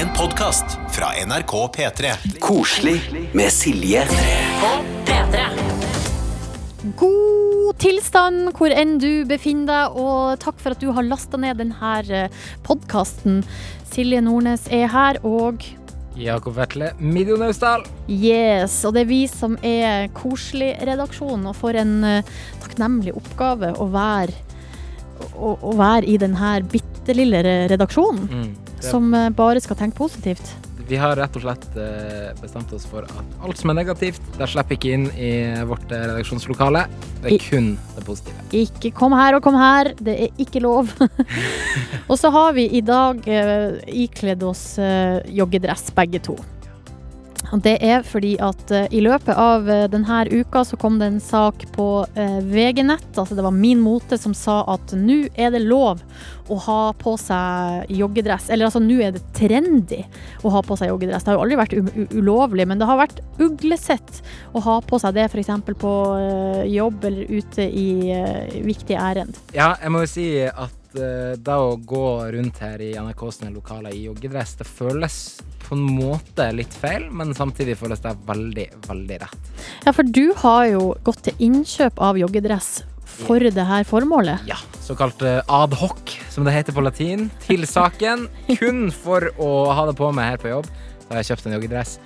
[0.00, 2.12] En podkast fra NRK P3.
[2.40, 3.00] Koselig
[3.32, 4.04] med Silje.
[5.04, 5.42] P3.
[6.96, 11.60] God tilstand hvor enn du befinner deg, og takk for at du har lasta ned
[11.60, 12.22] denne
[12.66, 13.42] podkasten.
[13.90, 15.64] Silje Nordnes er her, og
[16.20, 17.84] Jakob Vetle, Midio Naustdal.
[18.08, 22.32] yes, og det er vi som er Koselig-redaksjonen, og får en eh,
[22.64, 24.34] takknemlig oppgave å være,
[25.36, 28.50] å, å være i denne bitte lille redaksjonen, Mm.
[28.84, 30.52] Som eh, bare skal tenke positivt.
[30.90, 34.48] Vi har rett og slett eh, bestemt oss for at alt som er negativt, det
[34.50, 35.32] slipper ikke inn i
[35.68, 36.86] vårt eh, redaksjonslokale.
[37.20, 38.46] Det er kun det positive.
[38.58, 40.90] Ikke kom her og kom her, det er ikke lov.
[42.10, 43.22] og så har vi i dag
[43.86, 44.64] ikledd oss
[45.30, 46.38] joggedress begge to.
[47.58, 51.20] Det er fordi at eh, i løpet av eh, denne uka så kom det en
[51.22, 55.64] sak på eh, VG-nett, altså det var Min Mote som sa at nå er det
[55.64, 56.04] lov
[56.50, 58.48] å ha på seg joggedress.
[58.50, 60.02] Eller altså nå er det trendy
[60.46, 61.26] å ha på seg joggedress.
[61.26, 64.22] Det har jo aldri vært ulovlig, men det har vært uglesett
[64.54, 65.52] å ha på seg det f.eks.
[65.78, 65.94] på
[66.70, 67.88] jobb eller ute i
[68.66, 69.38] viktige ærend.
[69.54, 73.52] Ja, jeg må jo si at eh, det å gå rundt her i NRK sine
[73.54, 75.16] lokaler i joggedress, det føles
[75.64, 79.50] på en måte litt feil, men samtidig føles det veldig, veldig rett.
[79.86, 82.80] Ja, for du har jo gått til innkjøp av joggedress
[83.20, 84.46] for det her formålet.
[84.48, 88.28] Ja, såkalt eh, ad hoc, som det heter på latin, til saken.
[88.60, 90.70] Kun for å ha det på meg her på jobb.
[91.06, 91.98] Da har jeg kjøpt en joggedress.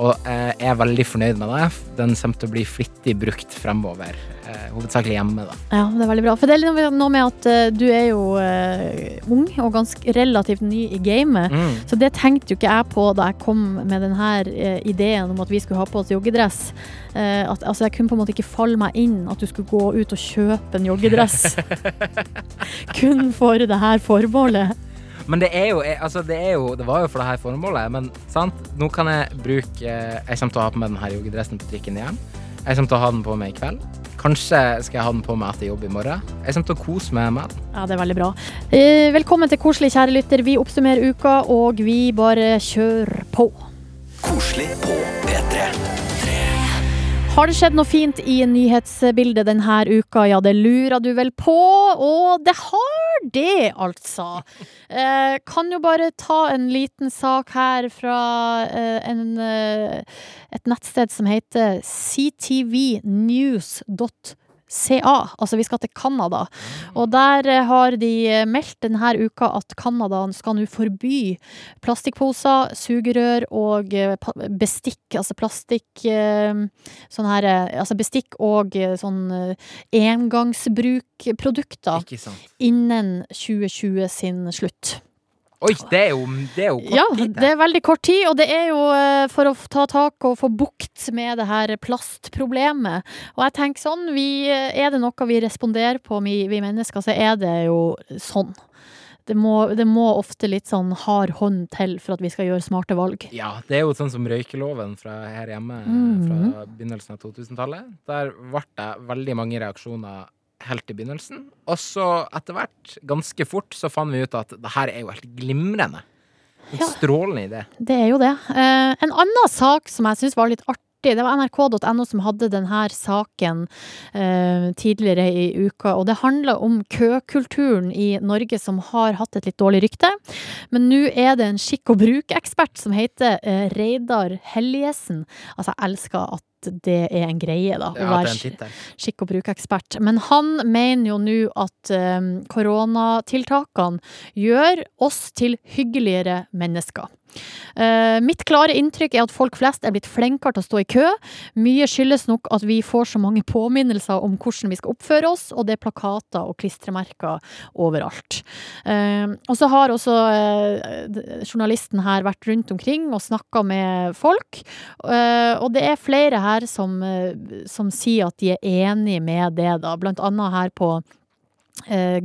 [0.00, 1.64] Og eh, jeg er veldig fornøyd med det.
[1.98, 4.16] Den kommer til å bli flittig brukt fremover.
[4.42, 5.54] Eh, hovedsakelig hjemme, da.
[5.70, 6.32] Ja, det er veldig bra.
[6.34, 10.62] For det er noe med- at eh, du er jo eh, ung og ganske relativt
[10.66, 11.52] ny i gamet.
[11.52, 11.76] Mm.
[11.86, 15.48] Så det tenkte jo ikke jeg på da jeg kom med denne ideen om at
[15.48, 16.72] vi skulle ha på oss joggedress.
[17.14, 19.92] At, altså, jeg kunne på en måte ikke falle meg inn at du skulle gå
[20.00, 21.56] ut og kjøpe en joggedress.
[22.98, 24.74] Kun for det her formålet.
[25.30, 27.90] Men det er jo, altså det er jo Det var jo for det her formålet,
[27.94, 28.54] men sant?
[28.74, 32.00] Nå kan jeg bruke Jeg kommer til å ha på meg denne joggedressen på trikken
[32.00, 32.18] igjen.
[32.66, 34.01] Jeg kommer til å ha den på meg i kveld.
[34.22, 36.22] Kanskje skal jeg ha den på meg etter jobb i morgen.
[36.44, 37.64] Jeg kommer til å kose meg med den.
[37.74, 38.28] Ja, det er veldig bra.
[38.70, 40.44] Eh, velkommen til Koselig, kjære lytter.
[40.46, 43.50] Vi oppsummerer uka, og vi bare kjører på.
[44.22, 44.94] Koselig på
[45.26, 45.66] P3.
[47.32, 50.26] Har det skjedd noe fint i nyhetsbildet denne uka?
[50.28, 51.54] Ja, det lurer du vel på?
[51.96, 54.42] Og det har det, altså.
[54.92, 58.16] Eh, kan jo bare ta en liten sak her fra
[58.68, 60.02] eh, en, eh,
[60.52, 61.78] et nettsted som heter
[64.72, 65.28] ctvnews.ca.
[65.38, 66.46] Altså, vi skal til Canada.
[66.94, 71.36] Og der eh, har de eh, meldt denne uka at Canada skal nå forby
[71.84, 74.16] plastikkposer, sugerør og eh,
[74.48, 77.44] bestikk, altså plastikk Sånn her
[77.82, 79.30] Altså bestikk og sånn
[79.94, 82.02] engangsbrukprodukter
[82.62, 85.02] innen 2020 sin slutt.
[85.62, 86.24] Oi, det er jo,
[86.56, 87.34] det er jo kort Ja, tid.
[87.36, 90.34] det er veldig kort tid, og det er jo eh, for å ta tak og
[90.40, 93.06] få bukt med det her plastproblemet.
[93.36, 97.00] Og jeg tenker sånn, vi, eh, er det noe vi responderer på, vi, vi mennesker,
[97.04, 98.52] så er det jo sånn.
[99.24, 102.64] Det må, det må ofte litt sånn hard hånd til for at vi skal gjøre
[102.66, 103.28] smarte valg.
[103.30, 106.26] Ja, det er jo sånn som røykeloven fra her hjemme Mhm.
[106.26, 107.84] fra begynnelsen av 2000-tallet.
[108.10, 110.26] Der ble det veldig mange reaksjoner
[110.68, 111.46] helt i begynnelsen.
[111.66, 115.12] Og så etter hvert, ganske fort, så fant vi ut at det her er jo
[115.14, 116.02] helt glimrende.
[116.72, 116.86] En Ja.
[116.86, 117.64] strålende idé.
[117.78, 118.32] Det er jo det.
[118.50, 122.48] Eh, en annen sak som jeg syns var litt artig, det var nrk.no som hadde
[122.48, 123.64] denne saken
[124.14, 125.96] eh, tidligere i uka.
[125.98, 130.08] Og det handla om køkulturen i Norge som har hatt et litt dårlig rykte.
[130.70, 135.24] Men nå er det en skikk og bruk-ekspert som heter eh, Reidar Helliesen.
[135.58, 136.42] Altså, jeg elsker at
[136.84, 137.92] det er en greie, da.
[137.92, 138.34] å være
[138.96, 139.98] skikk- og brukekspert.
[140.00, 144.02] Men han mener jo nå at um, koronatiltakene
[144.38, 147.10] gjør oss til hyggeligere mennesker.
[147.72, 150.88] Uh, mitt klare inntrykk er at folk flest er blitt flinkere til å stå i
[150.94, 151.06] kø.
[151.64, 155.46] Mye skyldes nok at vi får så mange påminnelser om hvordan vi skal oppføre oss,
[155.56, 157.40] og det er plakater og klistremerker
[157.72, 158.42] overalt.
[158.84, 164.60] Uh, og så har også uh, journalisten her vært rundt omkring og snakka med folk,
[165.02, 169.82] og det er flere her som, eh, som sier at de er enig med det,
[169.82, 169.96] da.
[169.96, 171.02] Blant annet her på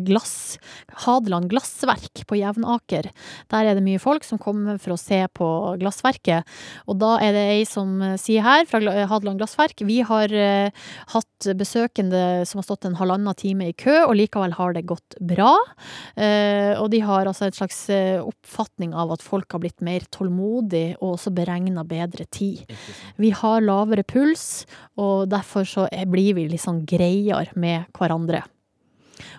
[0.07, 0.59] glass,
[1.05, 3.07] Hadeland glassverk på Jevnaker.
[3.49, 5.47] Der er det mye folk som kommer for å se på
[5.81, 6.47] glassverket.
[6.87, 10.85] Og da er det ei som eh, sier her, fra Hadeland glassverk, vi har eh,
[11.13, 15.17] hatt besøkende som har stått en halvannen time i kø, og likevel har det gått
[15.19, 15.53] bra.
[16.15, 20.05] Eh, og de har altså en slags eh, oppfatning av at folk har blitt mer
[20.13, 22.67] tålmodig, og også beregna bedre tid.
[23.21, 24.65] Vi har lavere puls,
[24.97, 28.43] og derfor så blir vi litt sånn greiere med hverandre.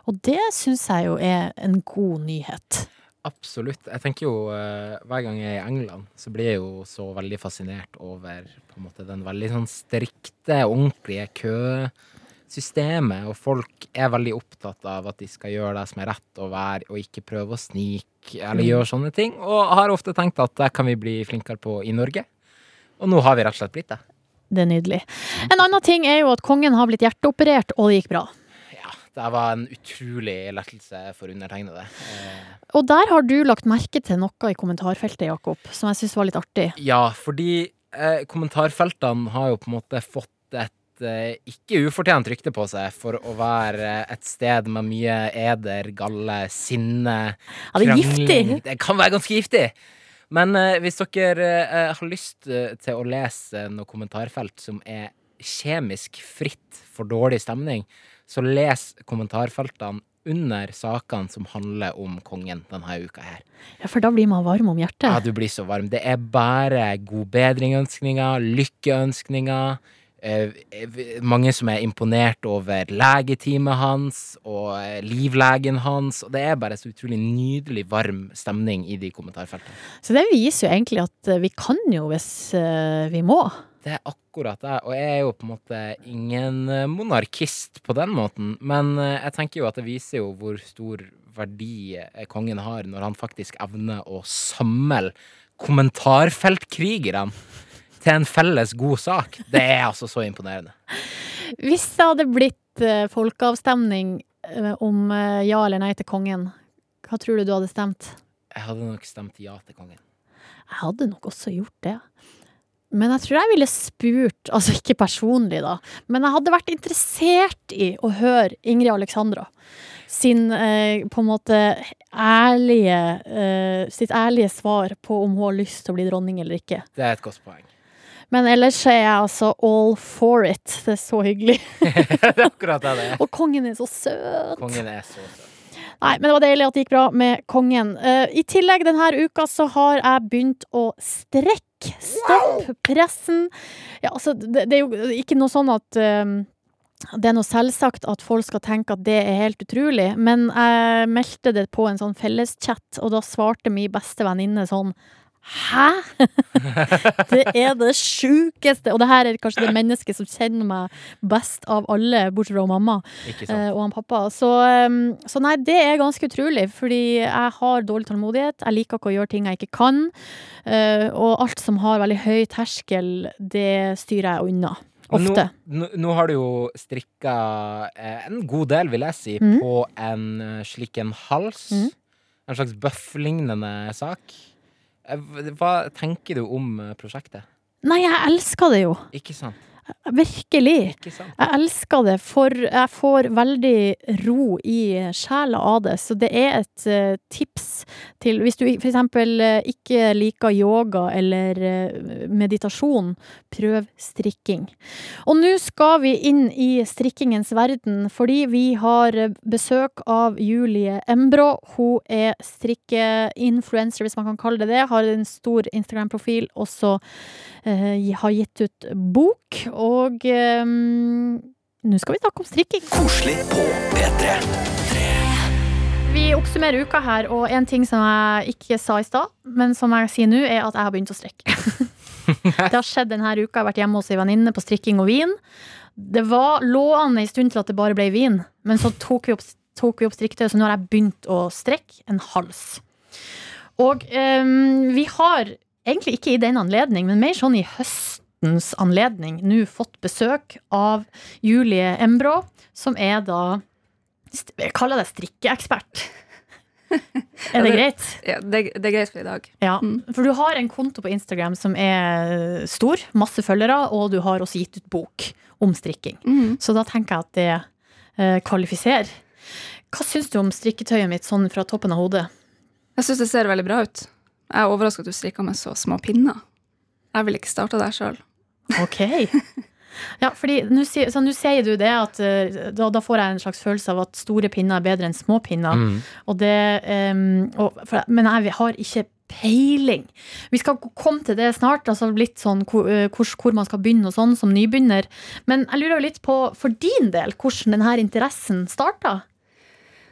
[0.06, 2.88] Og det syns jeg jo er en god nyhet.
[3.28, 3.82] Absolutt.
[3.90, 7.08] Jeg tenker jo eh, Hver gang jeg er i England, så blir jeg jo så
[7.16, 13.26] veldig fascinert over på en måte den veldig sånn strikte, ordentlige køsystemet.
[13.28, 16.48] Og folk er veldig opptatt av at de skal gjøre det som er rett å
[16.52, 18.69] være, og ikke prøve å snike eller Mm.
[18.70, 19.34] gjøre sånne ting.
[19.40, 22.25] Og har ofte tenkt at det kan vi bli flinkere på i Norge.
[23.00, 23.98] Og nå har vi rett og slett blitt det.
[24.50, 25.02] Det er nydelig.
[25.52, 28.28] En annen ting er jo at kongen har blitt hjerteoperert, og det gikk bra.
[29.18, 31.82] Det var en utrolig lettelse for undertegnede.
[32.14, 36.14] Eh, Og der har du lagt merke til noe i kommentarfeltet, Jakob, som jeg syns
[36.20, 36.68] var litt artig.
[36.78, 37.66] Ja, fordi
[37.96, 42.94] eh, kommentarfeltene har jo på en måte fått et eh, ikke ufortjent rykte på seg
[42.94, 47.18] for å være et sted med mye eder, galle, sinne,
[47.72, 48.40] Ja, det er giftig.
[48.66, 49.66] Det kan være ganske giftig.
[50.30, 55.10] Men eh, hvis dere eh, har lyst eh, til å lese noe kommentarfelt som er
[55.38, 57.84] kjemisk fritt for dårlig stemning,
[58.28, 63.44] så les kommentarfeltene under sakene som handler om kongen denne uka her.
[63.80, 65.08] Ja, for da blir man varm om hjertet?
[65.08, 65.88] Ja, du blir så varm.
[65.88, 69.78] Det er bare god bedring-ønskninger, lykkeønskninger.
[70.19, 76.25] Eh, eh, mange som er imponert over legeteamet hans og eh, livlegen hans.
[76.26, 79.78] Og det er bare så utrolig nydelig varm stemning i de kommentarfeltene.
[80.02, 82.30] Så det viser jo egentlig at vi kan jo hvis
[83.14, 83.40] vi må.
[83.84, 84.76] Det er akkurat det.
[84.84, 89.19] Og jeg er jo på en måte ingen eh, monarkist på den måten, men eh,
[89.22, 91.04] jeg tenker jo at det viser jo hvor stor
[91.38, 95.14] verdi eh, kongen har når han faktisk evner å samle
[95.62, 97.34] kommentarfeltkrigerne
[97.98, 99.40] til en felles god sak.
[99.50, 100.75] Det er altså så imponerende.
[101.66, 102.56] Hvis det hadde blitt
[103.10, 104.20] folkeavstemning
[104.84, 105.10] om
[105.42, 106.44] ja eller nei til kongen,
[107.08, 108.12] hva tror du du hadde stemt?
[108.54, 109.98] Jeg hadde nok stemt ja til kongen.
[110.69, 111.96] Jeg hadde nok også gjort det.
[112.90, 115.76] Men jeg tror jeg ville spurt, altså ikke personlig da,
[116.08, 119.49] men jeg hadde vært interessert i å høre Ingrid Alexandra
[120.08, 121.56] sin eh, på en måte
[122.17, 126.62] ærlige, eh, sitt ærlige svar på om hun har lyst til å bli dronning eller
[126.62, 126.81] ikke.
[126.96, 127.61] Det er et godt poeng.
[128.32, 130.64] Men ellers er jeg altså all for it.
[130.87, 131.58] Det er så hyggelig.
[131.85, 133.20] det er akkurat det det er.
[133.25, 134.58] Og kongen er så søt.
[134.61, 135.44] Kongen er så søt.
[135.99, 137.96] Nei, men det var deilig at det gikk bra med kongen.
[137.99, 141.67] Eh, I tillegg denne uka så har jeg begynt å strekke.
[141.84, 143.48] Stopp pressen.
[144.02, 146.40] Ja, altså, det, det er jo ikke noe sånn at um,
[147.14, 151.10] det er noe selvsagt at folk skal tenke at det er helt utrolig, men jeg
[151.14, 154.90] meldte det på en sånn felleschat, og da svarte min beste venninne sånn
[155.48, 155.88] Hæ?!
[157.32, 158.92] det er det sjukeste!
[158.92, 162.66] Og det her er kanskje det mennesket som kjenner meg best av alle, bortsett fra
[162.68, 162.98] mamma
[163.46, 164.26] eh, og han pappa.
[164.34, 164.50] Så,
[164.88, 164.98] um,
[165.28, 168.60] så nei, det er ganske utrolig, fordi jeg har dårlig tålmodighet.
[168.66, 170.02] Jeg liker ikke å gjøre ting jeg ikke kan.
[170.68, 174.74] eh, og alt som har veldig høy terskel, det styrer jeg unna.
[175.08, 175.46] Ofte.
[175.72, 177.38] Nå, nå, har du jo strikka
[177.96, 179.56] eh, en god del, vil jeg si, mm.
[179.62, 179.78] på
[180.10, 180.28] en
[180.68, 181.70] slik en hals.
[181.72, 181.88] Mm.
[182.48, 184.36] En slags bøff-lignende sak.
[185.08, 187.46] Eh, Hva tenker du om eh, prosjektet?
[187.88, 188.94] Nei, jeg elsker det jo.
[189.14, 189.56] Ikke sant?
[190.08, 190.94] Virkelig.
[191.05, 193.81] Jeg elsker det, for jeg får veldig
[194.25, 194.81] ro i
[195.17, 195.96] sjela av det.
[196.00, 197.67] Så det er et eh, tips
[198.23, 203.14] til Hvis du eksempel eh, ikke liker yoga eller eh, meditasjon,
[203.52, 204.67] prøv strikking.
[205.29, 209.17] Og nå skal vi inn i strikkingens verden, fordi vi har
[209.49, 211.50] besøk av Julie Embrå.
[211.76, 214.87] Hun er strikkeinfluencer, hvis man kan kalle det det.
[214.90, 216.97] Har en stor Instagram-profil, også
[217.64, 219.62] eh, har gitt ut bok.
[219.78, 221.38] Og um,
[221.87, 222.82] nå skal vi snakke om strikking.
[222.90, 223.62] Koselig på
[223.94, 224.32] P3.
[226.11, 229.94] Vi oppsummerer uka her, og en ting som jeg ikke sa i stad, men som
[229.94, 231.54] jeg sier nå, er at jeg har begynt å strikke.
[232.58, 233.44] det har skjedd denne uka.
[233.47, 235.37] Jeg har vært hjemme hos ei venninne på strikking og vin.
[235.94, 239.38] Det var, lå an stund til at det bare ble vin, men så tok vi
[239.38, 239.47] opp,
[239.78, 242.80] tok vi opp strikketøy, så nå har jeg begynt å strekke en hals.
[243.78, 245.54] Og um, vi har,
[245.87, 247.66] egentlig ikke i den anledning, men mer sånn i
[248.42, 251.04] høstens anledning, nå fått besøk av
[251.42, 253.61] Julie Embrå, som er da
[254.59, 256.02] Jeg kaller deg strikkeekspert.
[257.52, 258.02] Er det greit?
[258.25, 259.49] Ja, det, det er greit for i dag.
[259.61, 260.02] Ja, Mm.
[260.14, 264.40] for du har en konto på Instagram som er stor, masse følgere, og du har
[264.40, 265.26] også gitt ut bok
[265.61, 266.18] om strikking.
[266.61, 267.49] Så da tenker jeg at det
[268.25, 269.09] eh, kvalifiserer.
[269.92, 272.26] Hva syns du om strikketøyet mitt sånn fra toppen av hodet?
[272.99, 274.04] Jeg syns det ser veldig bra ut.
[274.49, 276.40] Jeg er overraska at du strikker med så små pinner.
[277.16, 278.16] Jeg ville ikke starta der sjøl.
[278.84, 279.00] Ok.
[280.22, 283.62] Ja, fordi nå sier, sier du det at eh, da, da får jeg en slags
[283.64, 285.78] følelse av at store pinner er bedre enn små pinner.
[285.78, 285.96] Mm.
[286.30, 286.58] Og det,
[287.12, 287.22] um,
[287.58, 290.06] og, for, men jeg har ikke peiling.
[290.50, 294.08] Vi skal komme til det snart, altså litt sånn hvor, eh, hvor, man skal begynne
[294.08, 295.08] og sånn som nybegynner.
[295.50, 299.20] Men jeg lurer jo litt på, for din del, hvordan denne interessen starta?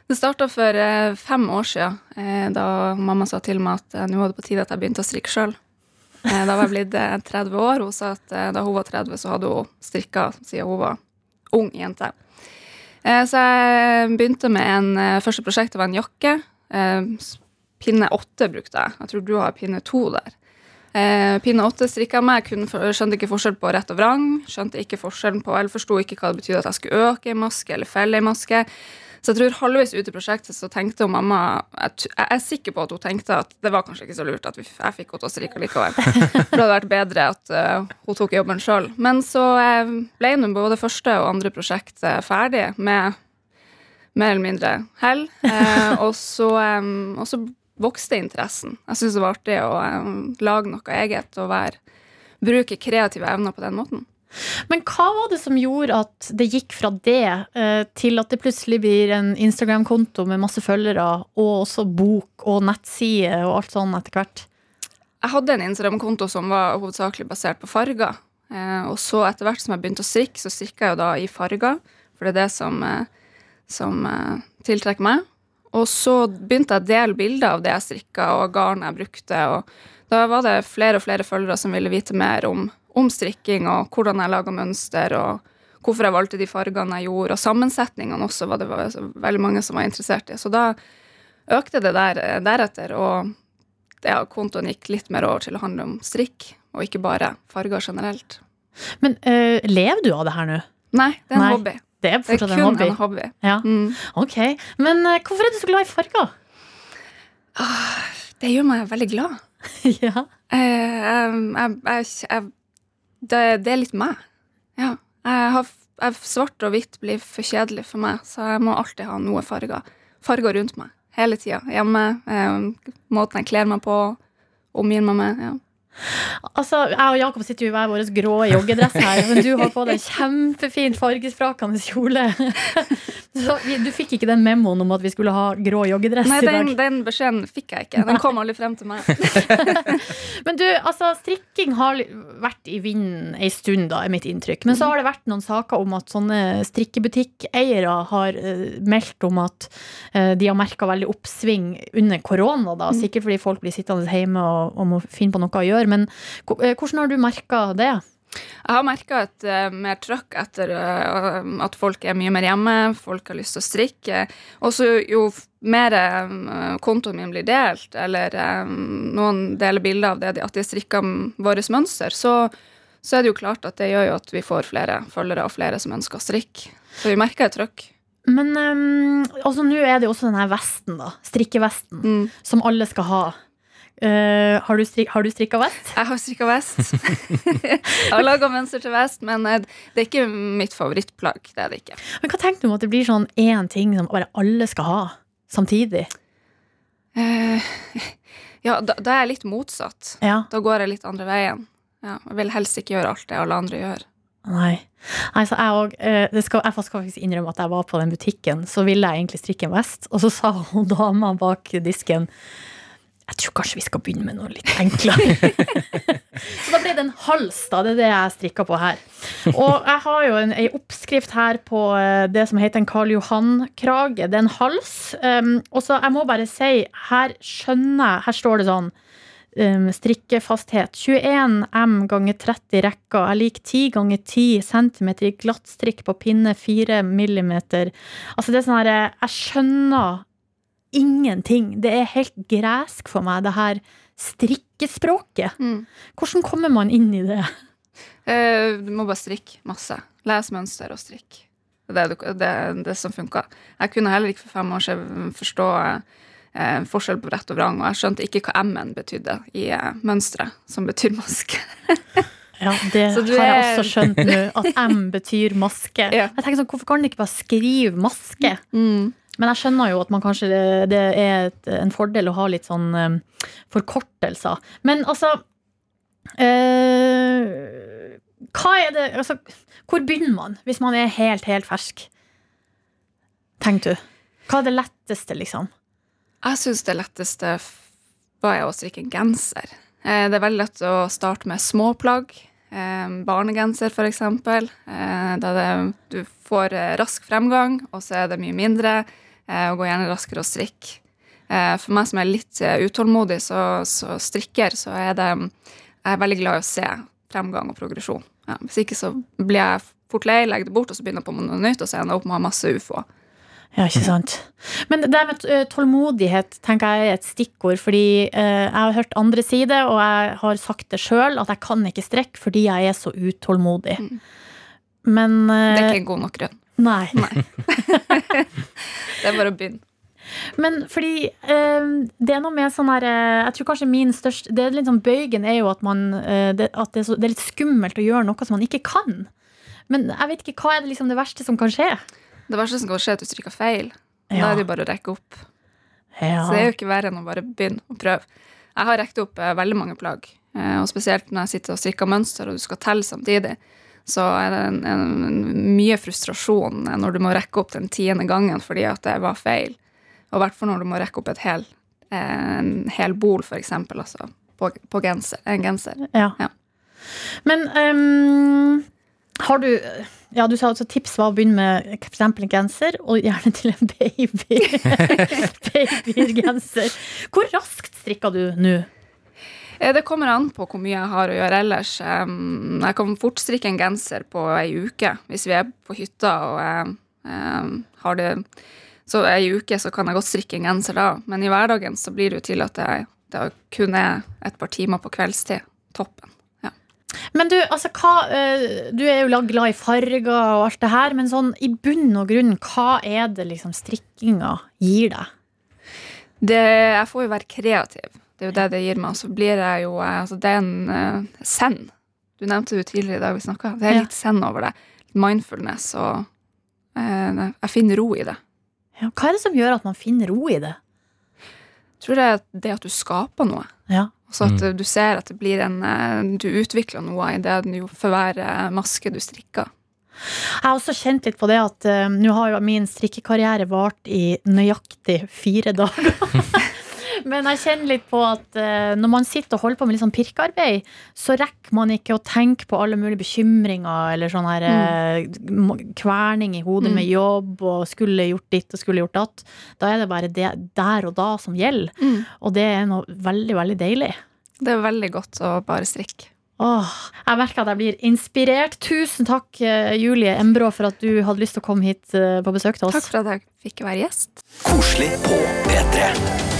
[0.07, 4.21] Det starta for eh, fem år siden, eh, da mamma sa til meg at nå
[4.21, 5.57] var det på tide at jeg begynte å strikke sjøl.
[6.27, 7.83] Eh, da var jeg blitt eh, 30 år.
[7.85, 10.97] Hun sa at eh, da hun var 30, så hadde hun strikka siden hun var
[11.55, 12.11] ung jente.
[13.03, 16.33] Eh, så jeg begynte med en eh, første prosjekt, det var en jakke.
[16.73, 17.29] Eh,
[17.83, 18.99] pinne åtte brukte jeg.
[18.99, 20.35] Jeg tror du har pinne to der.
[20.97, 22.47] Eh, pinne åtte strikka med.
[22.49, 22.67] Jeg
[22.97, 24.29] skjønte ikke forskjell på rett og vrang.
[24.49, 27.43] Skjønte ikke forskjellen på, eller forsto ikke hva det betydde at jeg skulle øke en
[27.43, 28.63] maske eller felle en maske.
[29.21, 31.39] Så jeg tror halvveis ut i prosjektet så tenkte hun mamma
[31.73, 34.49] jeg, jeg er sikker på at hun tenkte at det var kanskje ikke så lurt
[34.49, 35.95] at vi, jeg fikk å strikke likevel.
[36.49, 38.91] For det hadde vært bedre at uh, hun tok jobben sjøl.
[39.01, 43.17] Men så eh, ble nå både første og andre prosjekt eh, ferdig med
[44.17, 45.27] mer eller mindre hell.
[45.45, 47.39] Eh, og, så, um, og så
[47.81, 48.77] vokste interessen.
[48.89, 51.81] Jeg syntes det var artig å um, lage noe eget og være,
[52.43, 54.05] bruke kreative evner på den måten.
[54.67, 57.23] Men hva var det som gjorde at det gikk fra det
[57.57, 61.05] eh, til at det plutselig blir en Instagram-konto med masse følgere,
[61.39, 64.45] og også bok og nettside og alt sånn etter hvert?
[65.23, 68.19] Jeg hadde en Instagram-konto som var hovedsakelig basert på farger.
[68.53, 71.09] Eh, og så etter hvert som jeg begynte å strikke, så strikka jeg jo da
[71.17, 71.81] i farger.
[72.17, 73.33] For det er det som, eh,
[73.67, 74.05] som
[74.67, 75.25] tiltrekker meg.
[75.75, 79.41] Og så begynte jeg å dele bilder av det jeg strikka, og garn jeg brukte.
[79.53, 83.67] Og da var det flere og flere følgere som ville vite mer om, om strikking,
[83.69, 85.41] og hvordan jeg laga mønster, og
[85.85, 87.35] hvorfor jeg valgte de fargene jeg gjorde.
[87.37, 90.39] Og sammensetningene også var det veldig mange som var interessert i.
[90.41, 90.71] Så da
[91.53, 92.91] økte det der, eh, deretter.
[92.97, 93.33] og
[94.05, 97.81] ja, kontoen gikk litt mer over til å handle om strikk, og ikke bare farger
[97.81, 98.39] generelt.
[99.01, 100.59] Men øh, lever du av det her nå?
[100.93, 101.53] Nei, det er en Nei.
[101.55, 101.73] hobby.
[102.05, 102.85] Det er Det er kun en hobby.
[102.85, 103.23] en hobby.
[103.43, 103.95] Ja, Mm.
[104.15, 104.37] ok.
[104.77, 106.29] Men eh, hvorfor er du så glad i farger?
[108.39, 109.37] Det gjør meg veldig glad.
[110.05, 110.25] ja.
[110.53, 112.43] Eh, jeg, jeg, jeg,
[113.19, 114.19] det, det er litt meg.
[114.79, 114.95] Ja.
[115.27, 115.71] Jeg har,
[116.03, 119.43] jeg, svart og hvitt blir for kjedelig for meg, så jeg må alltid ha noe
[119.45, 119.87] farger.
[120.23, 120.93] Farger rundt meg.
[121.17, 121.63] Hele tida.
[121.71, 122.03] Hjemme.
[122.29, 123.97] Eh, måten jeg kler meg på.
[124.77, 125.41] Omgir meg med.
[125.41, 125.53] Ja.
[126.53, 129.71] Altså, Jeg og Jakob sitter jo i hver vår grå joggedress her, men du har
[129.73, 132.27] på deg kjempefin fargesprakende kjole.
[133.37, 136.71] Så du fikk ikke den memoen om at vi skulle ha grå joggedress Nei, den,
[136.77, 138.05] den beskjeden fikk jeg ikke.
[138.07, 139.05] Den kom aldri frem til meg.
[140.47, 142.01] Men du, altså, strikking har
[142.43, 144.65] vært i vinden ei stund, da, er mitt inntrykk.
[144.69, 149.41] Men så har det vært noen saker om at sånne strikkebutikkeiere har eh, meldt om
[149.43, 149.69] at
[150.13, 152.91] eh, de har merka veldig oppsving under korona, da.
[152.97, 155.86] Sikkert fordi folk blir sittende hjemme og, og må finne på noe å gjøre.
[155.87, 156.05] Men
[156.61, 157.95] eh, hvordan har du merka det?
[158.37, 162.73] Jeg har merka et uh, mer trøkk etter uh, at folk er mye mer hjemme,
[162.99, 164.23] folk har lyst til å strikke.
[164.67, 165.21] Og så jo
[165.65, 170.53] mer uh, kontoen min blir delt, eller eh, noen deler bilder av det, de- at
[170.59, 171.01] de strikker
[171.39, 172.35] våre vårt mønster, så,
[173.01, 175.55] så er det jo klart at det gjør jo at vi får flere følgere og
[175.55, 176.69] flere som ønsker å strikke.
[176.99, 177.87] Så vi merker et trøkk.
[178.27, 181.13] Men um, altså, nå er det jo også denne vesten, da.
[181.25, 182.25] Strikkevesten, Mm.
[182.43, 183.25] som alle skal ha.
[184.01, 185.87] Eh, har, du strik, har du strikka vest?
[185.95, 186.91] Jeg har strikka vest.
[187.73, 189.63] jeg har laga mønster til vest, men eh,
[189.95, 191.41] det er ikke mitt favorittplagg.
[191.49, 191.97] Det er det ikke.
[192.21, 194.89] Men hva tenker du om at det blir sånn én ting som bare alle skal
[194.89, 194.99] ha
[195.49, 196.05] samtidig?
[197.17, 197.57] Uh,
[198.67, 200.19] ja, da, da er jeg litt motsatt.
[200.21, 201.65] Ja, Da går jeg litt andre veien.
[202.05, 204.07] Ja, jeg vil helst ikke gjøre alt det alle andre gjør.
[204.53, 204.73] nei.
[205.33, 208.65] Altså, jeg, og, eh, skal, jeg skal faktisk innrømme at jeg var på den butikken,
[208.69, 212.29] så ville jeg egentlig strikke en vest, og så sa hun dama bak disken
[213.27, 215.35] jeg tror kanskje vi skal begynne med noe litt enklere.
[216.63, 217.81] så da ble det en hals, da.
[217.83, 219.01] Det er det jeg strikka på her.
[219.51, 223.11] Og jeg har jo en, ei oppskrift her på eh, det som heter en Karl
[223.17, 224.29] Johan-krage.
[224.29, 224.93] Det er en hals.
[225.19, 228.87] Um, og så jeg må bare si, her skjønner jeg Her står det sånn
[229.59, 230.95] um, strikkefasthet.
[230.95, 233.27] 21 M ganger 30 rekker.
[233.27, 237.53] er lik 10 ganger 10 cm i glattstrikk på pinne 4 mm.
[237.67, 240.23] Altså det er sånn her Jeg skjønner
[240.97, 241.71] ingenting.
[241.83, 243.79] Det er helt gresk for meg, det her
[244.17, 245.57] strikkespråket.
[246.17, 247.41] Hvordan kommer man inn i det?
[248.27, 249.97] Uh, du må bare strikke masse.
[250.27, 251.43] Les mønster og strikk.
[251.87, 253.45] Det er det, det, er det som funka.
[253.79, 257.77] Jeg kunne heller ikke for fem år siden forstå eh, forskjell på rett og vrang,
[257.79, 261.61] og jeg skjønte ikke hva M-en betydde i eh, mønsteret, som betyr maske.
[262.57, 266.07] Ja, Det du har jeg er- også skjønt nå, at M betyr maske.
[266.17, 266.23] Ja.
[266.33, 268.55] Jeg tenker sånn, Hvorfor kan de ikke bare skrive maske?
[269.37, 270.49] Men jeg skjønner jo at man kanskje
[270.89, 273.17] det, er et, en fordel å ha litt sånn um,
[273.73, 274.57] forkortelser.
[274.87, 275.29] Men altså
[276.41, 277.45] uh,
[278.57, 279.37] Hva er det altså,
[279.87, 282.07] Hvor begynner man hvis man er helt, helt fersk?
[283.63, 284.05] Tenker du?
[284.47, 285.69] Hva er det letteste, liksom?
[286.45, 287.57] Jeg syns det letteste
[288.45, 289.71] var jeg å strikke genser.
[290.05, 292.35] Eh, Det er veldig lett å starte med småplagg.
[293.27, 294.69] Barnegenser, eksempel.
[294.87, 295.33] Eh,
[296.13, 298.93] du får rask fremgang, og så er det mye mindre
[299.47, 300.97] og går gjerne raskere å strikke.
[301.47, 306.15] Eh, for meg som er litt eh, utålmodig, så, så strikker, så er det Jeg
[306.15, 306.87] er veldig glad i å se
[307.31, 308.23] fremgang og progresjon.
[308.47, 311.27] Ja, hvis ikke så blir jeg fort lei, legger det bort, og så begynner jeg
[311.27, 313.03] på noe nytt, og så ender jeg opp med å ha masse ufo.
[313.75, 314.37] Ja, ikke sant.
[314.89, 319.17] Men det med eh, tålmodighet tenker jeg er et stikkord, fordi eh, jeg har hørt
[319.19, 322.65] andre si det, og jeg har sagt det sjøl, at jeg kan ikke strekke fordi
[322.67, 323.99] jeg er så utålmodig.
[324.03, 324.23] Mm.
[325.07, 326.57] Men Det er eh, ikke en god nok grunn.
[326.77, 327.07] Nei.
[329.17, 329.81] Det er bare å begynne.
[330.59, 331.85] Men fordi eh,
[332.19, 334.89] det er noe med sånn her eh, Jeg tror kanskje min største Det er litt
[334.89, 337.43] sånn Bøygen er jo at man eh, det, At det er, så, det er litt
[337.45, 339.27] skummelt å gjøre noe som man ikke kan.
[339.91, 341.87] Men jeg vet ikke hva er det liksom det verste som kan skje.
[342.47, 343.93] Det verste som kan skje, er at du trykker feil.
[344.27, 345.37] Da er det jo bare å rekke opp.
[346.19, 346.43] Ja.
[346.43, 348.43] Så det er jo ikke verre enn å bare begynne å prøve.
[348.73, 352.09] Jeg har rekt opp eh, veldig mange plagg, og spesielt når jeg sitter og strikker
[352.09, 353.55] mønster og du skal telle samtidig,
[354.07, 355.07] så er det en, en,
[355.75, 359.75] mye frustrasjon når du må rekke opp den tiende gangen fordi at det var feil.
[360.31, 361.65] Og i hvert fall når du må rekke opp hel,
[362.11, 366.07] eh, en hel bol, eksempel, altså på, på genser, en genser.
[366.15, 366.31] Ja.
[366.39, 366.49] Ja.
[367.43, 368.83] Men um,
[369.39, 369.67] har du
[370.35, 372.21] Ja, du sa altså tips var å begynne med f.eks.
[372.23, 374.59] en genser, og gjerne til en baby.
[375.71, 376.95] Babygenser.
[377.31, 378.79] Hvor raskt strikker du nå?
[379.79, 381.97] Eh, Det kommer an på hvor mye jeg har å gjøre ellers.
[382.01, 386.59] Jeg kan fort strikke en genser på ei uke hvis vi er på hytta og
[386.61, 388.31] jeg har det
[389.07, 392.11] Så ei uke så kan jeg godt strikke en genser da, men i hverdagen så
[392.11, 395.63] blir det jo til at jeg, det kun er et par timer på kveldstid.
[395.95, 396.33] Toppen.
[396.65, 396.73] Ja.
[397.31, 401.15] Men du, altså, hva, eh, du er jo glad i farger og alt det her,
[401.15, 405.31] men sånn i bunn og grunn, hva er det liksom strikkinga gir deg?
[406.43, 406.59] Det,
[406.99, 408.21] jeg får jo være kreativ.
[408.37, 409.13] Det er jo det det gir meg.
[409.15, 411.87] Og så blir jeg jo eh, altså Det er en uh, send.
[412.37, 413.75] Du nevnte det tidligere i dag vi snakka.
[413.79, 414.01] Det er Ja.
[414.05, 414.73] litt send over det.
[415.17, 416.25] Mindfulness og
[416.97, 418.35] uh, Jeg finner ro i det.
[419.01, 420.75] Ja, hva er det som gjør at man finner ro i det?
[421.97, 423.65] Jeg tror det er det at du skaper noe.
[423.89, 424.07] Ja.
[424.29, 427.57] Så at uh, du ser at det blir en uh, Du utvikler noe i det
[427.77, 429.71] jo for hver uh, maske du strikker.
[430.17, 434.09] Jeg har også kjent litt på det at uh, nå har jo min strikkekarriere vart
[434.09, 436.13] i nøyaktig fire dager.
[437.25, 440.03] Men jeg kjenner litt på at eh, når man sitter og holder på med litt
[440.03, 444.67] sånn pirkearbeid, så rekker man ikke å tenke på alle mulige bekymringer eller sånn her
[444.69, 445.93] mm.
[445.97, 446.95] kverning i hodet Mm.
[446.95, 449.43] med jobb og skulle gjort ditt og skulle gjort datt.
[449.81, 451.91] Da er det bare det der og da som gjelder.
[452.41, 454.13] Og det er noe veldig, veldig deilig.
[454.61, 456.31] Det er veldig godt å bare strikke.
[456.57, 456.93] Åh,
[457.27, 458.79] jeg merker at jeg blir inspirert.
[458.81, 462.41] Tusen takk, eh, Julie Embrå, for at du hadde lyst til å komme hit eh,
[462.41, 462.97] på besøk til oss.
[462.97, 464.41] Takk for at jeg fikk være gjest.
[464.65, 465.37] Koselig på
[465.69, 466.56] P3.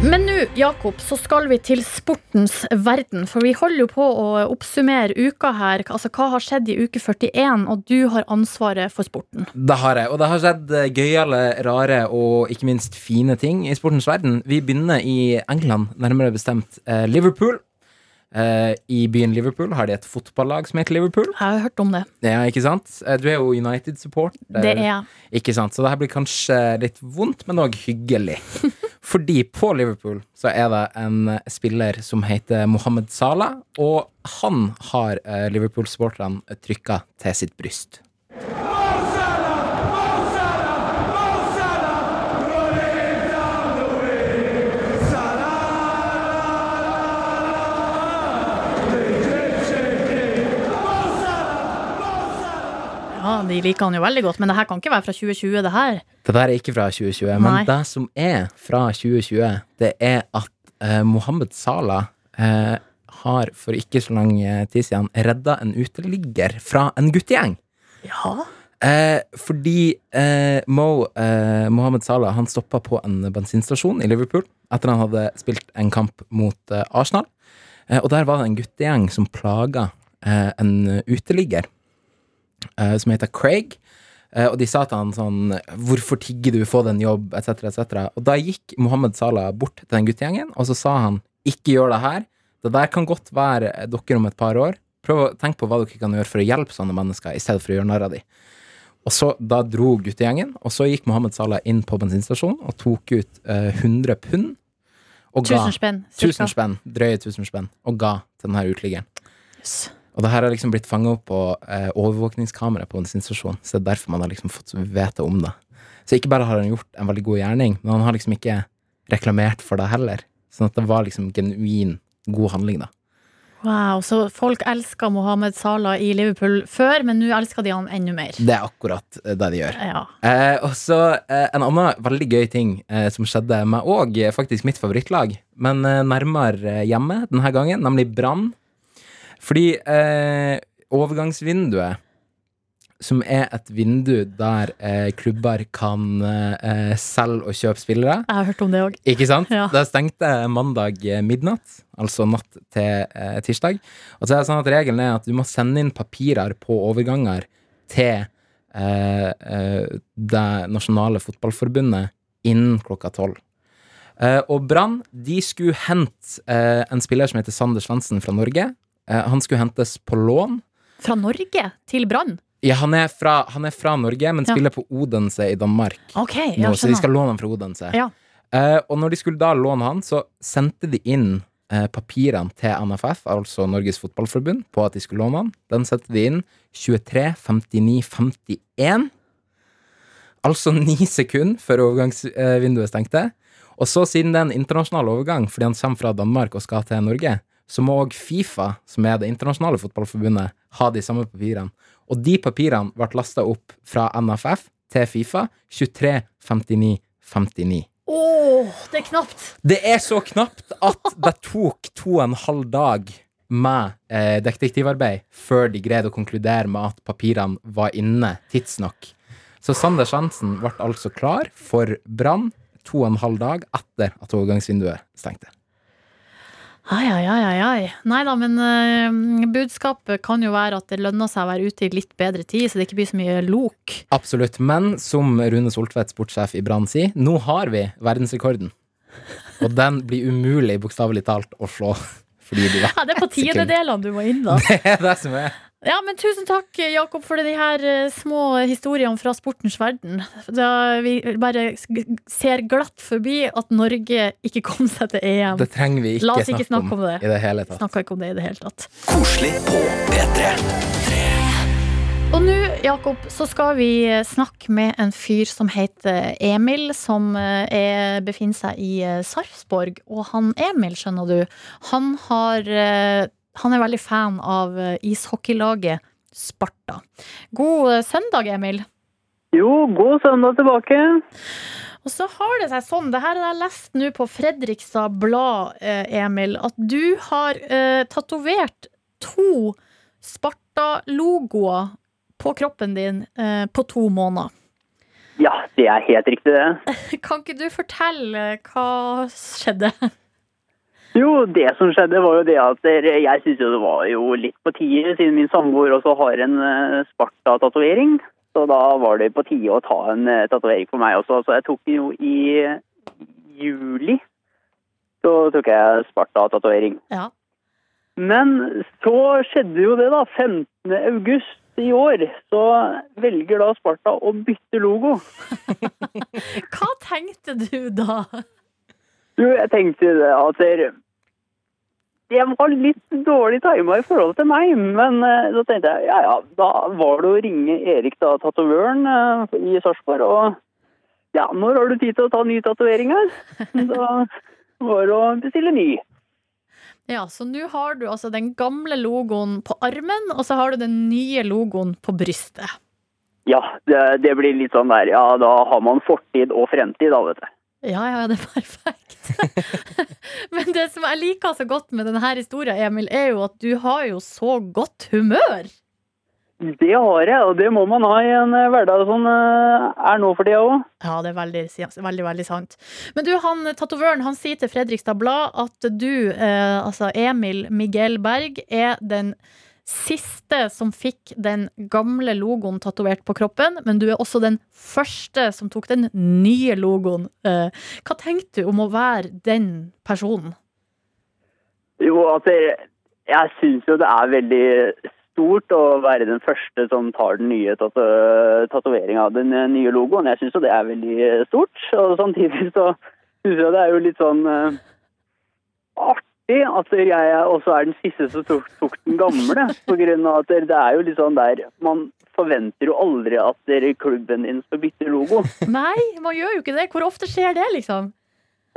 [0.00, 3.26] Men nå, Jakob, så skal vi til sportens verden.
[3.28, 5.84] For vi holder jo på å oppsummere uka her.
[5.92, 9.44] Altså hva har skjedd i uke 41, og du har ansvaret for sporten.
[9.52, 13.66] Det har jeg, og det har skjedd eh, gøyale, rare og ikke minst fine ting
[13.68, 14.40] i sportens verden.
[14.48, 17.60] Vi begynner i England, nærmere bestemt eh, Liverpool.
[18.30, 21.26] Eh, I byen Liverpool har de et fotballag som heter Liverpool.
[21.32, 22.04] Jeg har hørt om det.
[22.22, 22.92] Ja, ikke sant?
[23.06, 24.36] Eh, Du er jo United-support.
[24.48, 25.08] Det er jeg.
[25.40, 25.74] Ikke sant?
[25.74, 28.38] Så det her blir kanskje litt vondt, men òg hyggelig.
[29.10, 34.74] Fordi på Liverpool så er det en eh, spiller som heter Mohammed Salah, og han
[34.92, 35.18] har
[35.50, 38.02] Liverpool-supporterne trykka til sitt bryst.
[53.30, 55.60] Ja, De liker han jo veldig godt, men det her kan ikke være fra 2020,
[55.62, 55.98] det her.
[56.26, 60.50] Det der er ikke fra 2020, men det som er fra 2020, det er at
[60.82, 62.74] eh, Mohammed Salah eh,
[63.20, 67.54] har for ikke så lang eh, tid siden redda en uteligger fra en guttegjeng.
[68.08, 68.34] Ja.
[68.82, 74.42] Eh, fordi eh, Mo, eh, Mohammed Salah han stoppa på en bensinstasjon i Liverpool
[74.74, 77.30] etter han hadde spilt en kamp mot eh, Arsenal.
[77.86, 81.64] Eh, og der var det en guttegjeng som plaga en uteligger
[82.76, 83.78] som heter Craig.
[84.30, 86.64] Eh, og de sa til han sånn 'Hvorfor tigger du?
[86.64, 88.10] Få deg en jobb?' etc., etc.
[88.16, 91.90] Og da gikk Mohammed Salah bort til den guttegjengen, og så sa han 'Ikke gjør
[91.90, 92.26] det her.
[92.62, 94.76] Det der kan godt være dere om et par år.
[95.02, 97.62] Prøv å tenke på hva dere kan gjøre for å hjelpe sånne mennesker, i stedet
[97.62, 98.22] for å gjøre narr av dem.'
[99.06, 103.12] Og så Da dro guttegjengen, og så gikk Mohammed Salah inn på bensinstasjonen og tok
[103.12, 104.56] ut eh, 100 pund.
[105.34, 106.04] Og ga tusen spenn.
[106.10, 106.44] cirka.
[106.44, 109.06] 1000 spenn, drøye 1000 spenn, og ga til denne uteliggeren.
[109.60, 109.90] Yes.
[110.16, 113.82] Og det her har liksom blitt fanga opp på eh, overvåkningskamera på bensinstasjonen, så det
[113.84, 115.52] er derfor man har liksom fått vite om det.
[116.08, 118.62] Så ikke bare har han gjort en veldig god gjerning, men han har liksom ikke
[119.12, 120.24] reklamert for det heller.
[120.50, 122.90] Sånn at det var liksom genuin god handling, da.
[123.60, 128.14] Wow, så folk elska Mohammed Salah i Liverpool før, men nå elsker de han enda
[128.16, 128.32] mer.
[128.38, 129.80] Det er akkurat eh, det de gjør.
[129.90, 130.04] Ja.
[130.24, 134.64] Eh, og så eh, en annen veldig gøy ting eh, som skjedde med òg faktisk
[134.64, 138.48] mitt favorittlag, men eh, nærmere hjemme denne gangen, nemlig Brann.
[139.40, 140.58] Fordi eh,
[140.92, 142.06] overgangsvinduet,
[143.00, 148.48] som er et vindu der eh, klubber kan eh, selge og kjøpe spillere Jeg har
[148.50, 148.98] hørt om det òg.
[149.08, 149.48] ikke sant?
[149.48, 149.70] Ja.
[149.72, 153.80] Det stengte mandag midnatt, altså natt til eh, tirsdag.
[154.20, 156.76] Og så er det sånn at regelen er at du må sende inn papirer på
[156.90, 157.48] overganger
[157.88, 159.86] til eh, eh,
[160.36, 162.12] det nasjonale fotballforbundet
[162.52, 163.40] innen klokka tolv.
[164.20, 168.74] Eh, og Brann de skulle hente en spiller som heter Sander Svendsen fra Norge.
[169.10, 170.60] Eh, han skulle hentes på lån.
[171.00, 172.38] Fra Norge til Brann?
[172.62, 174.52] Ja, han er fra, han er fra Norge, men Ja.
[174.54, 177.90] spiller på Odense i Danmark OK, nå, ja, så de skal låne han fra Odense.
[177.96, 178.10] Ja.
[178.52, 181.42] Eh, og når de skulle da låne han, så sendte de inn
[181.72, 185.52] eh, papirene til NFF, altså Norges Fotballforbund, på at de skulle låne han.
[185.70, 186.42] Den sendte de inn
[186.74, 189.10] 23, 59, 51.
[190.44, 193.30] Altså ni sekunder før overgangsvinduet stengte.
[193.80, 196.84] Og så, siden det er en internasjonal overgang, fordi han kommer fra Danmark og skal
[196.84, 197.38] til Norge,
[197.70, 201.70] så må òg Fifa, som er det internasjonale fotballforbundet, ha de samme papirene.
[202.10, 206.98] Og de papirene ble lasta opp fra NFF til Fifa 23, 59,
[207.30, 207.84] 59.
[208.10, 209.44] Åh, det er knapt!
[209.62, 213.12] Det er så knapt at det tok to og en halv dag
[213.50, 219.12] med eh, detektivarbeid før de greide å konkludere med at papirene var inne tidsnok.
[219.62, 222.50] Så Sander Svendsen ble altså klar for Brann
[222.86, 225.50] to og en halv dag etter at overgangsvinduet stengte.
[226.88, 227.92] Ai, ai, ai, ai.
[228.08, 231.86] Nei da, men uh, budskapet kan jo være at det lønner seg å være ute
[231.86, 233.96] i litt bedre tid, så det ikke blir så mye lok.
[234.16, 234.58] Absolutt.
[234.58, 238.72] Men som Rune Soltvedt, sportssjef i Brann, sier, nå har vi verdensrekorden.
[239.60, 241.94] Og den blir umulig, bokstavelig talt, å slå.
[242.50, 244.56] Fordi du Ja, det er på tiendedelene du må inn, da.
[244.70, 245.54] Det er det som er.
[245.80, 250.20] Ja, men tusen takk, Jakob, for de her eh, små historiene fra sportens verden.
[250.52, 251.70] Da vi bare
[252.28, 255.56] ser glatt forbi at Norge ikke kom seg til EM.
[255.56, 257.16] Det trenger vi ikke, La oss ikke snakke om det.
[257.24, 257.80] i det hele tatt.
[257.80, 258.90] Snakka ikke om det i det hele tatt.
[259.08, 259.80] Koselig på
[260.12, 260.52] P3.
[262.30, 267.32] Og nå, Jakob, så skal vi eh, snakke med en fyr som heter Emil, som
[267.40, 270.04] eh, er, befinner seg i Sarpsborg.
[270.12, 272.68] Og han Emil, skjønner du, han, har,
[273.58, 276.00] han er veldig fan av eh, ishockeylaget
[276.32, 277.00] Sparta.
[277.50, 278.82] God eh, søndag, Emil.
[279.56, 280.98] Jo, god søndag tilbake.
[282.00, 285.76] Og så har det seg sånn, det her har jeg lest nå på Fredrikstad Blad,
[285.82, 288.88] eh, Emil, at du har eh, tatovert
[289.20, 289.74] to
[290.24, 291.90] Sparta-logoer
[292.40, 294.54] på kroppen din eh, på to måneder.
[295.40, 296.94] Ja, det er helt riktig det.
[297.26, 298.88] Kan ikke du fortelle hva
[299.32, 299.92] skjedde?
[301.20, 304.56] Jo, det som skjedde var jo det at jeg synes jo det var jo litt
[304.64, 308.20] på tide, siden min samboer også har en eh, Sparta-tatovering.
[308.54, 311.42] Så da var det på tide å ta en uh, tatovering for meg også.
[311.46, 312.38] Så jeg tok den jo i
[313.60, 314.16] juli.
[315.22, 316.98] Så tok jeg Sparta-tatovering.
[317.14, 317.28] Ja.
[318.18, 319.16] Men så
[319.52, 320.24] skjedde jo det, da.
[320.34, 320.66] 15.
[321.12, 322.26] august i år.
[322.50, 322.62] Så
[323.22, 325.14] velger da Sparta å bytte logo.
[326.74, 328.24] Hva tenkte du da?
[329.40, 330.58] Jo, jeg tenkte det at
[332.30, 336.36] Jeg var litt dårlig tima i forhold til meg, men da tenkte jeg ja, ja,
[336.60, 340.60] da var det å ringe Erik, da, tatovøren eh, i Sarpsborg, og
[341.36, 343.34] ja, når har du tid til å ta ny tatovering her?
[343.90, 344.06] Da
[344.80, 345.88] var det å bestille ny.
[347.10, 350.84] Ja, Så nå har du altså den gamle logoen på armen, og så har du
[350.84, 352.78] den nye logoen på brystet.
[353.50, 357.20] Ja, det, det blir litt sånn der, ja, da har man fortid og fremtid, da,
[357.26, 357.48] vet du.
[357.80, 359.20] Ja, ja, det er perfekt.
[360.54, 363.72] Men det som jeg liker så godt med denne historien, Emil, er jo at du
[363.80, 365.70] har jo så godt humør.
[366.60, 370.18] Det har jeg, og det må man ha i en eh, hverdag som eh, er
[370.20, 370.82] nå for tida òg.
[371.00, 371.62] Ja, det er veldig,
[372.04, 372.76] veldig, veldig sant.
[373.16, 378.20] Men du, han tatovøren han sier til Fredrikstad Blad at du, eh, altså Emil Miguel
[378.20, 379.32] Berg, er den
[379.90, 385.48] siste som fikk den gamle logoen tatovert på kroppen, men du er også den første
[385.56, 387.28] som tok den nye logoen.
[387.46, 387.68] Eh,
[388.06, 390.54] hva tenkte du om å være den personen?
[392.00, 392.54] Jo, altså
[393.30, 394.66] jeg syns jo det er veldig
[395.32, 400.28] stort å være den første som tar den nye tatoveringa av den eh, nye logoen.
[400.30, 401.86] Jeg syns jo det er veldig stort.
[401.98, 402.92] Og samtidig så
[403.44, 404.80] syns jeg det er jo litt sånn eh,
[406.66, 409.66] artig at jeg også er den siste som tok, tok den gamle.
[409.88, 412.08] På grunn av at det er jo litt sånn der Man
[412.38, 415.42] forventer jo aldri at dere, klubben din skal bytte logo.
[415.68, 416.88] Nei, man gjør jo ikke det.
[416.92, 418.12] Hvor ofte skjer det, liksom?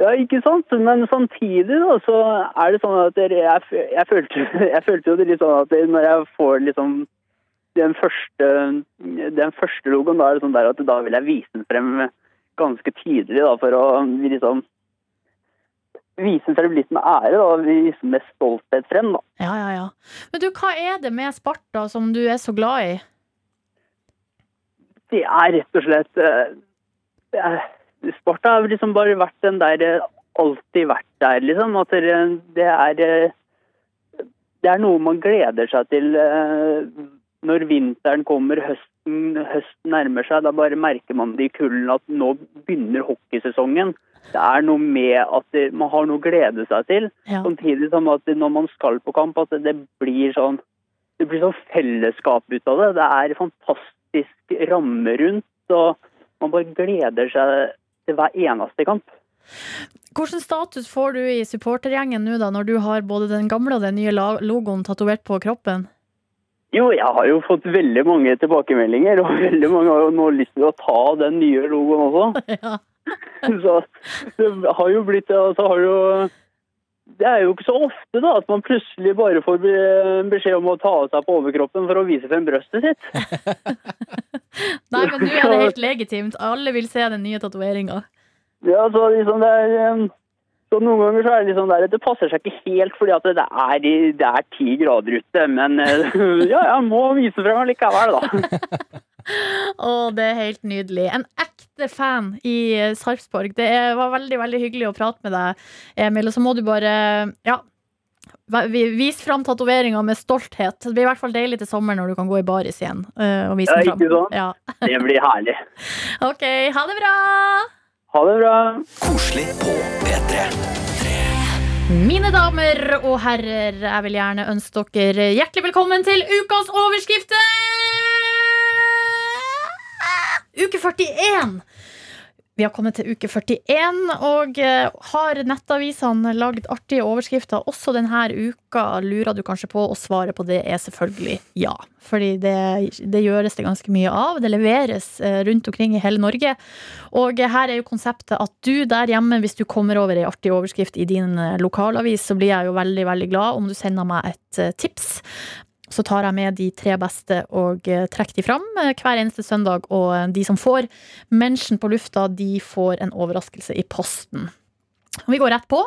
[0.01, 0.73] Ja, ikke sant?
[0.73, 2.17] Men samtidig da, så
[2.49, 5.77] er det sånn at dere, jeg, jeg, følte, jeg følte jo det litt sånn at
[5.93, 6.95] når jeg får liksom
[7.77, 8.49] den første,
[9.37, 12.07] den første logoen, da er det sånn der at da vil jeg vise den frem
[12.61, 14.61] ganske tydelig da, for å liksom
[16.21, 19.21] vise med ære da, vise med stolthet frem da.
[19.41, 19.87] Ja, ja, ja.
[20.31, 22.97] Men du, hva er det med Sparta som du er så glad i?
[25.13, 26.53] Det er rett og slett eh,
[27.37, 27.59] er,
[28.19, 30.09] Sparta har liksom bare vært den der eh,
[30.41, 31.75] Alltid vært der, liksom.
[31.77, 32.13] At det,
[32.57, 33.33] det er eh,
[34.65, 36.87] Det er noe man gleder seg til eh,
[37.45, 40.43] når vinteren kommer, høsten, høsten nærmer seg.
[40.45, 43.93] Da bare merker man det i kulden at nå begynner hockeysesongen.
[44.31, 47.09] Det er noe med at man har noe å glede seg til.
[47.27, 47.43] Ja.
[47.43, 50.61] Samtidig som at når man skal på kamp, at det blir sånn
[51.21, 52.89] det blir sånn fellesskap ut av det.
[52.97, 56.09] Det er fantastisk ramme rundt, og
[56.41, 57.75] man bare gleder seg
[58.07, 59.13] til hver eneste kamp.
[60.13, 63.85] Hvilken status får du i supportergjengen nå, da, når du har både den gamle og
[63.85, 65.87] den nye logoen tatovert på kroppen?
[66.73, 70.53] Jo, jeg har jo fått veldig mange tilbakemeldinger, og veldig mange har jo nå lyst
[70.57, 72.25] til å ta den nye logoen også.
[72.63, 72.79] Ja.
[73.59, 73.81] Så
[74.39, 75.95] det har jo blitt altså, har jo,
[77.19, 79.57] Det er jo ikke så ofte da at man plutselig bare får
[80.31, 83.09] beskjed om å ta av seg på overkroppen for å vise frem brøstet sitt.
[84.95, 86.39] Nei, men nå er det helt legitimt.
[86.39, 88.05] Alle vil se den nye tatoveringa.
[88.63, 90.07] Ja, så liksom det er
[90.73, 93.27] så Noen ganger så er det liksom der Det passer seg ikke helt fordi at
[93.37, 96.07] det er, det er ti grader ute, men eh,
[96.53, 99.01] ja, jeg må vise frem likevel, da.
[99.87, 101.05] Å, det er helt nydelig.
[101.15, 103.53] En ekte fan i eh, Sarpsborg.
[103.57, 105.61] Det var veldig veldig hyggelig å prate med deg,
[106.07, 106.27] Emil.
[106.29, 106.91] Og så må du bare
[107.47, 107.59] ja,
[108.73, 110.79] vis fram tatoveringa med stolthet.
[110.83, 113.05] Det blir i hvert fall deilig til sommeren når du kan gå i baris igjen.
[113.15, 114.27] eh, og vise Ja, den ikke fram.
[114.27, 114.35] sant?
[114.35, 114.49] Ja.
[114.83, 115.55] Det blir herlig.
[116.29, 117.15] OK, ha det bra!
[118.13, 118.57] Ha det bra.
[119.01, 119.71] Koselig på
[120.05, 120.41] P3.
[122.05, 127.47] Mine damer og herrer, jeg vil gjerne ønske dere hjertelig velkommen til ukas overskrifter!
[130.61, 131.57] Uke 41!
[132.53, 138.27] Vi har kommet til uke 41, og eh, har nettavisene lagd artige overskrifter også denne
[138.29, 138.83] uka?
[139.01, 141.73] Lurer du kanskje på, og svaret på det er selvfølgelig ja.
[142.03, 142.53] Fordi det,
[143.09, 144.37] det gjøres det ganske mye av.
[144.43, 146.53] Det leveres eh, rundt omkring i hele Norge.
[147.17, 150.29] Og eh, her er jo konseptet at du der hjemme, hvis du kommer over ei
[150.29, 154.05] artig overskrift i din lokalavis, så blir jeg jo veldig, veldig glad om du sender
[154.05, 155.23] meg et tips.
[155.93, 159.45] Så tar jeg med de tre beste og eh, trekker de fram eh, hver eneste
[159.45, 159.85] søndag.
[159.93, 160.89] Og eh, de som får
[161.29, 164.49] mention på lufta, de får en overraskelse i posten.
[165.25, 165.83] Og vi går rett på.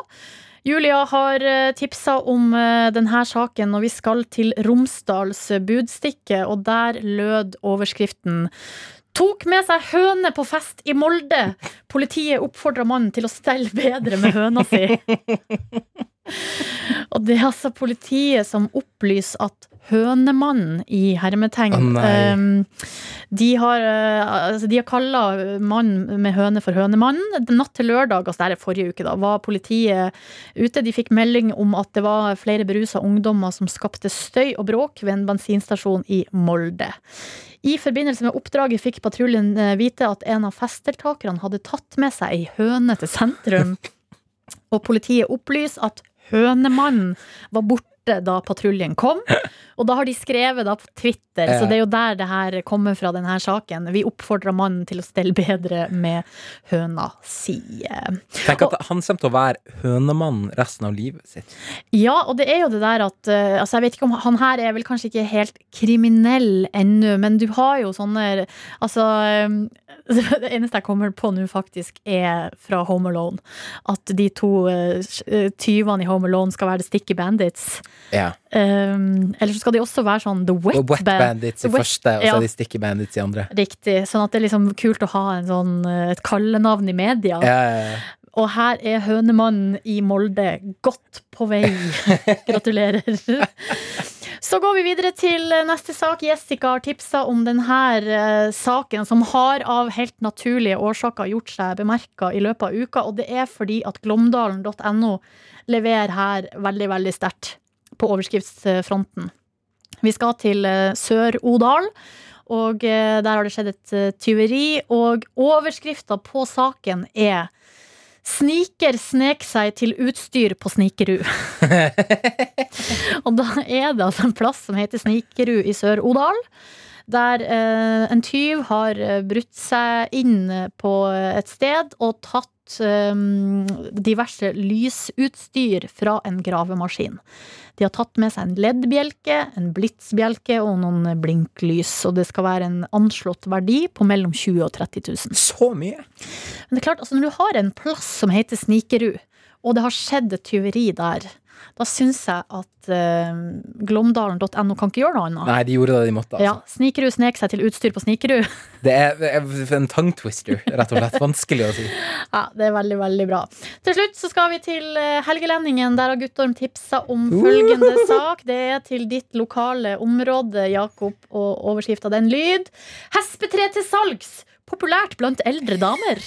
[0.67, 1.43] Julia har
[1.79, 2.49] tipsa om
[2.91, 6.41] denne saken, og vi skal til Romsdals budstikke.
[6.43, 8.49] Og der lød overskriften
[9.17, 11.55] Tok med seg høne på fest i Molde.
[11.89, 14.83] Politiet oppfordra mannen til å stelle bedre med høna si.
[17.15, 22.63] Og det er altså politiet som opplyser at hønemannen i hermetegn Oh,
[23.29, 24.21] De har, eh,
[24.53, 25.21] altså de har kalla
[25.59, 27.47] mannen med høne for hønemannen.
[27.49, 30.15] Natt til lørdag, altså det er forrige uke, da, var politiet
[30.55, 30.83] ute.
[30.83, 35.03] De fikk melding om at det var flere berusa ungdommer som skapte støy og bråk
[35.03, 36.91] ved en bensinstasjon i Molde.
[37.67, 42.13] I forbindelse med oppdraget fikk patruljen eh, vite at en av festdeltakerne hadde tatt med
[42.15, 43.75] seg ei høne til sentrum.
[44.73, 47.15] Og politiet opplyser at hønemannen
[47.55, 49.21] var borte da patruljen kom.
[49.77, 52.55] Og da har de skrevet da på Twitter, så det er jo der det her
[52.65, 53.91] kommer fra, denne saken.
[53.93, 56.25] Vi oppfordrer mannen til å stelle bedre med
[56.71, 57.59] høna si.
[58.41, 61.53] Tenk at han kommer til å være hønemann resten av livet sitt.
[61.93, 64.37] Ja, og det er jo det der at eh, Altså, jeg vet ikke om Han
[64.41, 68.47] her er vel kanskje ikke helt kriminell ennå, men du har jo sånne
[68.83, 69.57] Altså eh,
[70.41, 73.41] Det eneste jeg kommer på nå, faktisk, er fra Home Alone.
[73.91, 75.01] At de to uh,
[75.59, 77.81] tyvene i Home Alone skal være The Sticky Bandits.
[78.13, 78.29] Ja.
[78.55, 81.71] Um, eller så skal de også være sånn The Wet, the Wet Band- Bandits i
[81.71, 82.37] Wet- første, og så ja.
[82.39, 83.47] de Sticky Bandits i andre.
[83.57, 83.97] Riktig.
[84.07, 87.41] Sånn at det er liksom kult å ha en sånn, eh, et kallenavn i media.
[87.43, 87.97] Ja, ja, ja.
[88.37, 91.63] Og her er hønemannen i Molde godt på vei.
[92.47, 93.01] Gratulerer.
[94.39, 96.21] Så går vi videre til neste sak.
[96.21, 101.79] Jessica har tipsa om denne eh, saken, som har av helt naturlige årsaker gjort seg
[101.81, 103.03] bemerka i løpet av uka.
[103.09, 105.17] Og det er fordi at glåmdalen.no
[105.67, 107.57] leverer her veldig, veldig sterkt
[107.97, 109.31] på overskriftsfronten.
[110.05, 111.91] Vi skal til eh, Sør-Odal.
[112.53, 117.51] Og eh, der har det skjedd et eh, tyveri, og overskrifta på saken er
[118.27, 121.21] Sniker snek seg til utstyr på Snikerud.
[123.25, 126.35] og da er det altså en plass som heter Snikerud i Sør-Odal.
[127.07, 132.51] Der eh, en tyv har eh, brutt seg inn på et sted og tatt
[132.83, 133.63] um,
[133.95, 137.21] diverse lysutstyr fra en gravemaskin.
[137.77, 141.91] De har tatt med seg en LED-bjelke, en blitsbjelke og noen blinklys.
[142.09, 145.37] Og det skal være en anslått verdi på mellom 20 og 30 000.
[145.37, 146.01] Så mye?
[146.01, 149.19] Men det er klart, altså når du har en plass som heter Snikerud,
[149.61, 151.27] og det har skjedd et tyveri der,
[151.77, 153.39] da syns jeg at uh,
[153.89, 155.49] glåmdalen.no kan ikke gjøre noe annet.
[155.49, 156.39] Nei, de gjorde det de måtte.
[156.41, 156.77] Ja, Altså.
[156.77, 158.47] Snikerud snek seg til utstyr på Snikerud.
[158.87, 161.17] Det, er, er en tongue twister, rett og slett.
[161.21, 161.85] Vanskelig å si.
[162.37, 163.39] Ja, det er veldig, veldig bra.
[163.87, 165.95] Til slutt så skal vi til eh, Helgelendingen.
[165.97, 167.39] Der har Guttorm tipsa om Uh.
[167.43, 168.43] følgende sak.
[168.47, 172.69] Det er til ditt lokale område, Jakob, og overskrifta den lyd.
[173.17, 174.37] Hespetre til salgs!
[174.67, 176.19] Populært blant eldre damer.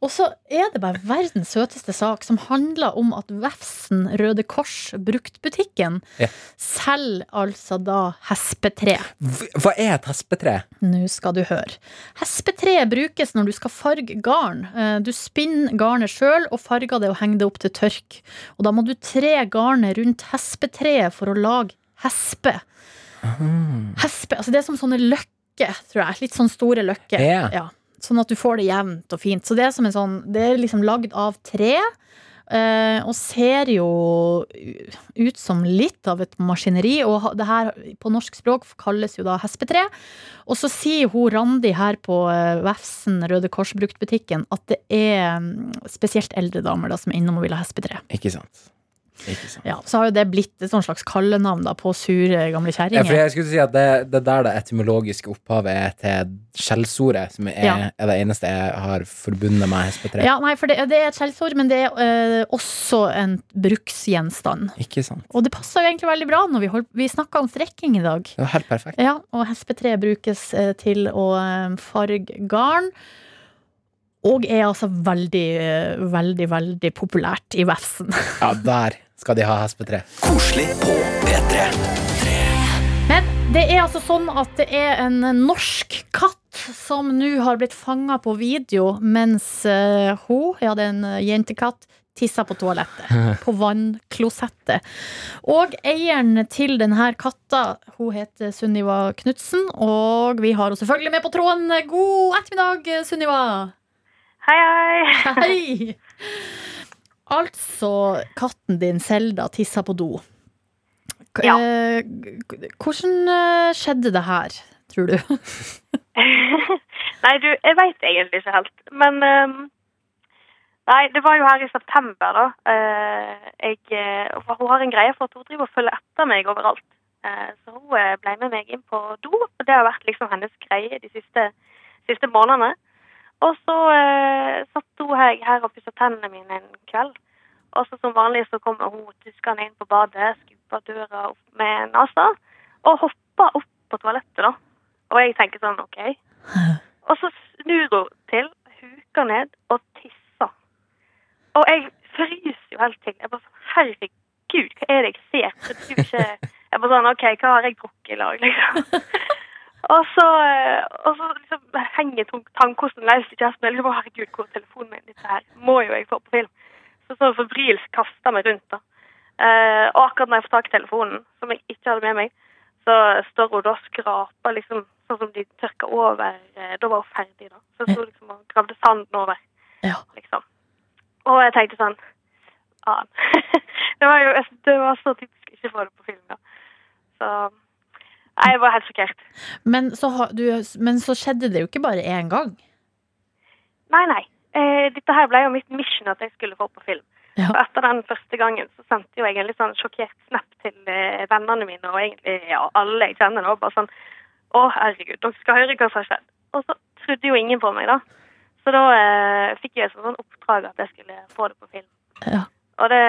[0.00, 4.94] Og så er det bare verdens søteste sak, som handler om at Vefsn Røde Kors
[4.96, 6.28] Bruktbutikken Ja.
[6.56, 8.94] selger altså da hespetre.
[9.60, 10.54] Hva er et hespetre?
[10.80, 11.76] Nå skal du høre.
[12.22, 14.64] Hespetre brukes når du skal farge garn.
[14.74, 18.22] Eh, Du spinner garnet sjøl og farger det og henger det opp til tørk.
[18.58, 22.56] Og da må du tre garnet rundt hespetreet for å lage hespe.
[24.00, 26.20] Hespe, altså Det er som sånne løkker, tror jeg.
[26.24, 27.20] Litt sånn store løkker.
[27.52, 27.68] Ja.
[28.00, 29.44] Sånn at du får det jevnt og fint.
[29.44, 31.76] Så det er som en sånn Det er liksom lagd av tre.
[32.50, 33.84] eh, og ser jo
[35.14, 36.96] ut som litt av et maskineri.
[37.06, 37.70] Og det her
[38.02, 39.84] på norsk språk kalles jo da hespetre.
[40.50, 42.24] Og så sier hun Randi her på
[42.66, 47.38] Vefsen Røde Kors Bruktbutikken at det er mm, spesielt eldre damer da som er innom
[47.38, 48.02] og vil ha hespetre.
[48.10, 48.70] Ikke sant.
[49.64, 52.88] Ja, så har jo det blitt et sånn slags kallenavn på sure gamle Ja, for
[52.90, 53.16] kjerringer.
[53.20, 57.64] jeg skulle si at det, det der det etymologiske opphavet er til skjellsordet, som er,
[57.64, 57.74] Ja.
[57.98, 60.24] er det eneste jeg har forbundet med hespetre.
[60.24, 64.70] Ja, nei, for det, det er et skjellsord, men det er øh, også en bruksgjenstand.
[64.82, 65.24] Ikke sant.
[65.34, 68.04] Og det passer jo egentlig veldig bra når vi, hold, vi snakka om strekking i
[68.04, 68.22] dag.
[68.34, 69.00] Det var helt perfekt.
[69.00, 72.90] Ja, og hespetre brukes øh, til å øh, farge garn.
[74.28, 75.46] Og er altså veldig,
[76.12, 78.10] veldig, veldig populært i Vefsn.
[78.42, 80.02] Ja, der skal de ha SP3.
[80.20, 81.64] Koselig på P3.
[83.08, 86.36] Men det er altså sånn at det er en norsk katt
[86.76, 91.88] som nå har blitt fanga på video mens eh, hun, ja det er en jentekatt,
[92.20, 93.08] tissa på toalettet.
[93.46, 94.84] På vannklosettet.
[95.48, 101.24] Og eieren til denne katta, hun heter Sunniva Knutsen, og vi har henne selvfølgelig med
[101.24, 101.70] på tråden.
[101.88, 103.42] God ettermiddag, Sunniva!
[104.48, 105.00] Hei, hei.
[105.40, 105.94] Hei!
[107.30, 107.88] Altså,
[108.34, 110.16] katten din Selda tissa på do.
[111.30, 111.52] K- Ja.
[111.62, 112.02] eh,
[112.82, 114.56] Hvordan eh, skjedde det her,
[114.90, 115.14] tror du?
[117.22, 118.74] Nei, du, jeg veit egentlig ikke helt.
[118.90, 119.54] Men um,
[120.90, 122.46] Nei, det var jo her i september, da.
[122.66, 123.78] Uh, jeg,
[124.58, 126.82] hun har en greie for at hun driver og følger etter meg overalt.
[127.22, 130.50] Uh, så hun ble med meg inn på do, og det har vært liksom hennes
[130.66, 131.52] greie de siste,
[132.10, 132.74] siste månedene.
[133.46, 137.14] Og så eh, satt hun her, her og pussa tennene mine en kveld.
[137.78, 141.92] Og så som vanlig så kommer hun tuskende inn på badet, skubba døra opp med
[141.94, 142.26] nesa,
[142.82, 144.52] og hoppa opp på toalettet, da.
[145.10, 145.98] Og jeg tenker sånn, OK.
[147.08, 148.50] Og så snur hun til,
[148.80, 150.52] huker ned og tisser.
[151.58, 153.16] Og jeg fryser jo helt til.
[153.16, 155.60] Jeg bare sånn, herregud, hva er det jeg ser?
[155.70, 156.50] Jeg ikke...
[156.70, 159.00] Jeg bare sånn, OK, hva har jeg drukket i lag, liksom?
[159.90, 162.28] Og så, eh, og så liksom henger
[162.60, 163.66] tannkosten løst i kjeften.
[163.66, 165.06] Jeg liksom, herregud, hvor er telefonen min?
[165.08, 166.50] Dette her må jo jeg få på film.
[167.08, 168.78] Så så febrilsk kaster meg rundt da.
[169.40, 172.30] Eh, og akkurat når jeg får tak i telefonen, som jeg ikke hadde med meg,
[172.86, 172.94] så
[173.32, 176.38] står hun da og skraper liksom, sånn som de tørker over.
[176.56, 177.58] eh, Da var hun ferdig da.
[177.78, 179.36] Så sto liksom og gravde sanden over,
[179.82, 179.96] Ja.
[180.14, 180.42] liksom.
[181.26, 181.96] Og jeg tenkte sånn,
[182.86, 183.08] faen.
[184.00, 184.30] det var jo,
[184.64, 186.36] det var så typisk ikke å få det på film da.
[187.18, 187.28] Så,
[188.38, 189.24] nei, jeg var helt sjokkert.
[189.64, 189.92] Men
[190.88, 192.52] men så skjedde det jo ikke bare én gang.
[193.90, 194.22] Nei, nei.
[194.54, 197.04] Eh, dette her ble jo mitt mission at jeg skulle få på film.
[197.38, 197.48] Ja.
[197.52, 200.74] Og etter den første gangen så sendte jo jeg en litt sånn sjokkert snap til
[200.90, 203.90] eh, vennene mine, og egentlig ja, alle jeg kjenner nå, bare sånn,
[204.58, 206.26] å herregud, dere skal høre hva som har skjedd.
[206.58, 208.00] Og så trodde jo ingen på meg da.
[208.64, 211.86] Så da eh, fikk jeg et sånn oppdrag at jeg skulle få det på film.
[212.26, 212.42] Ja.
[212.80, 213.04] Og det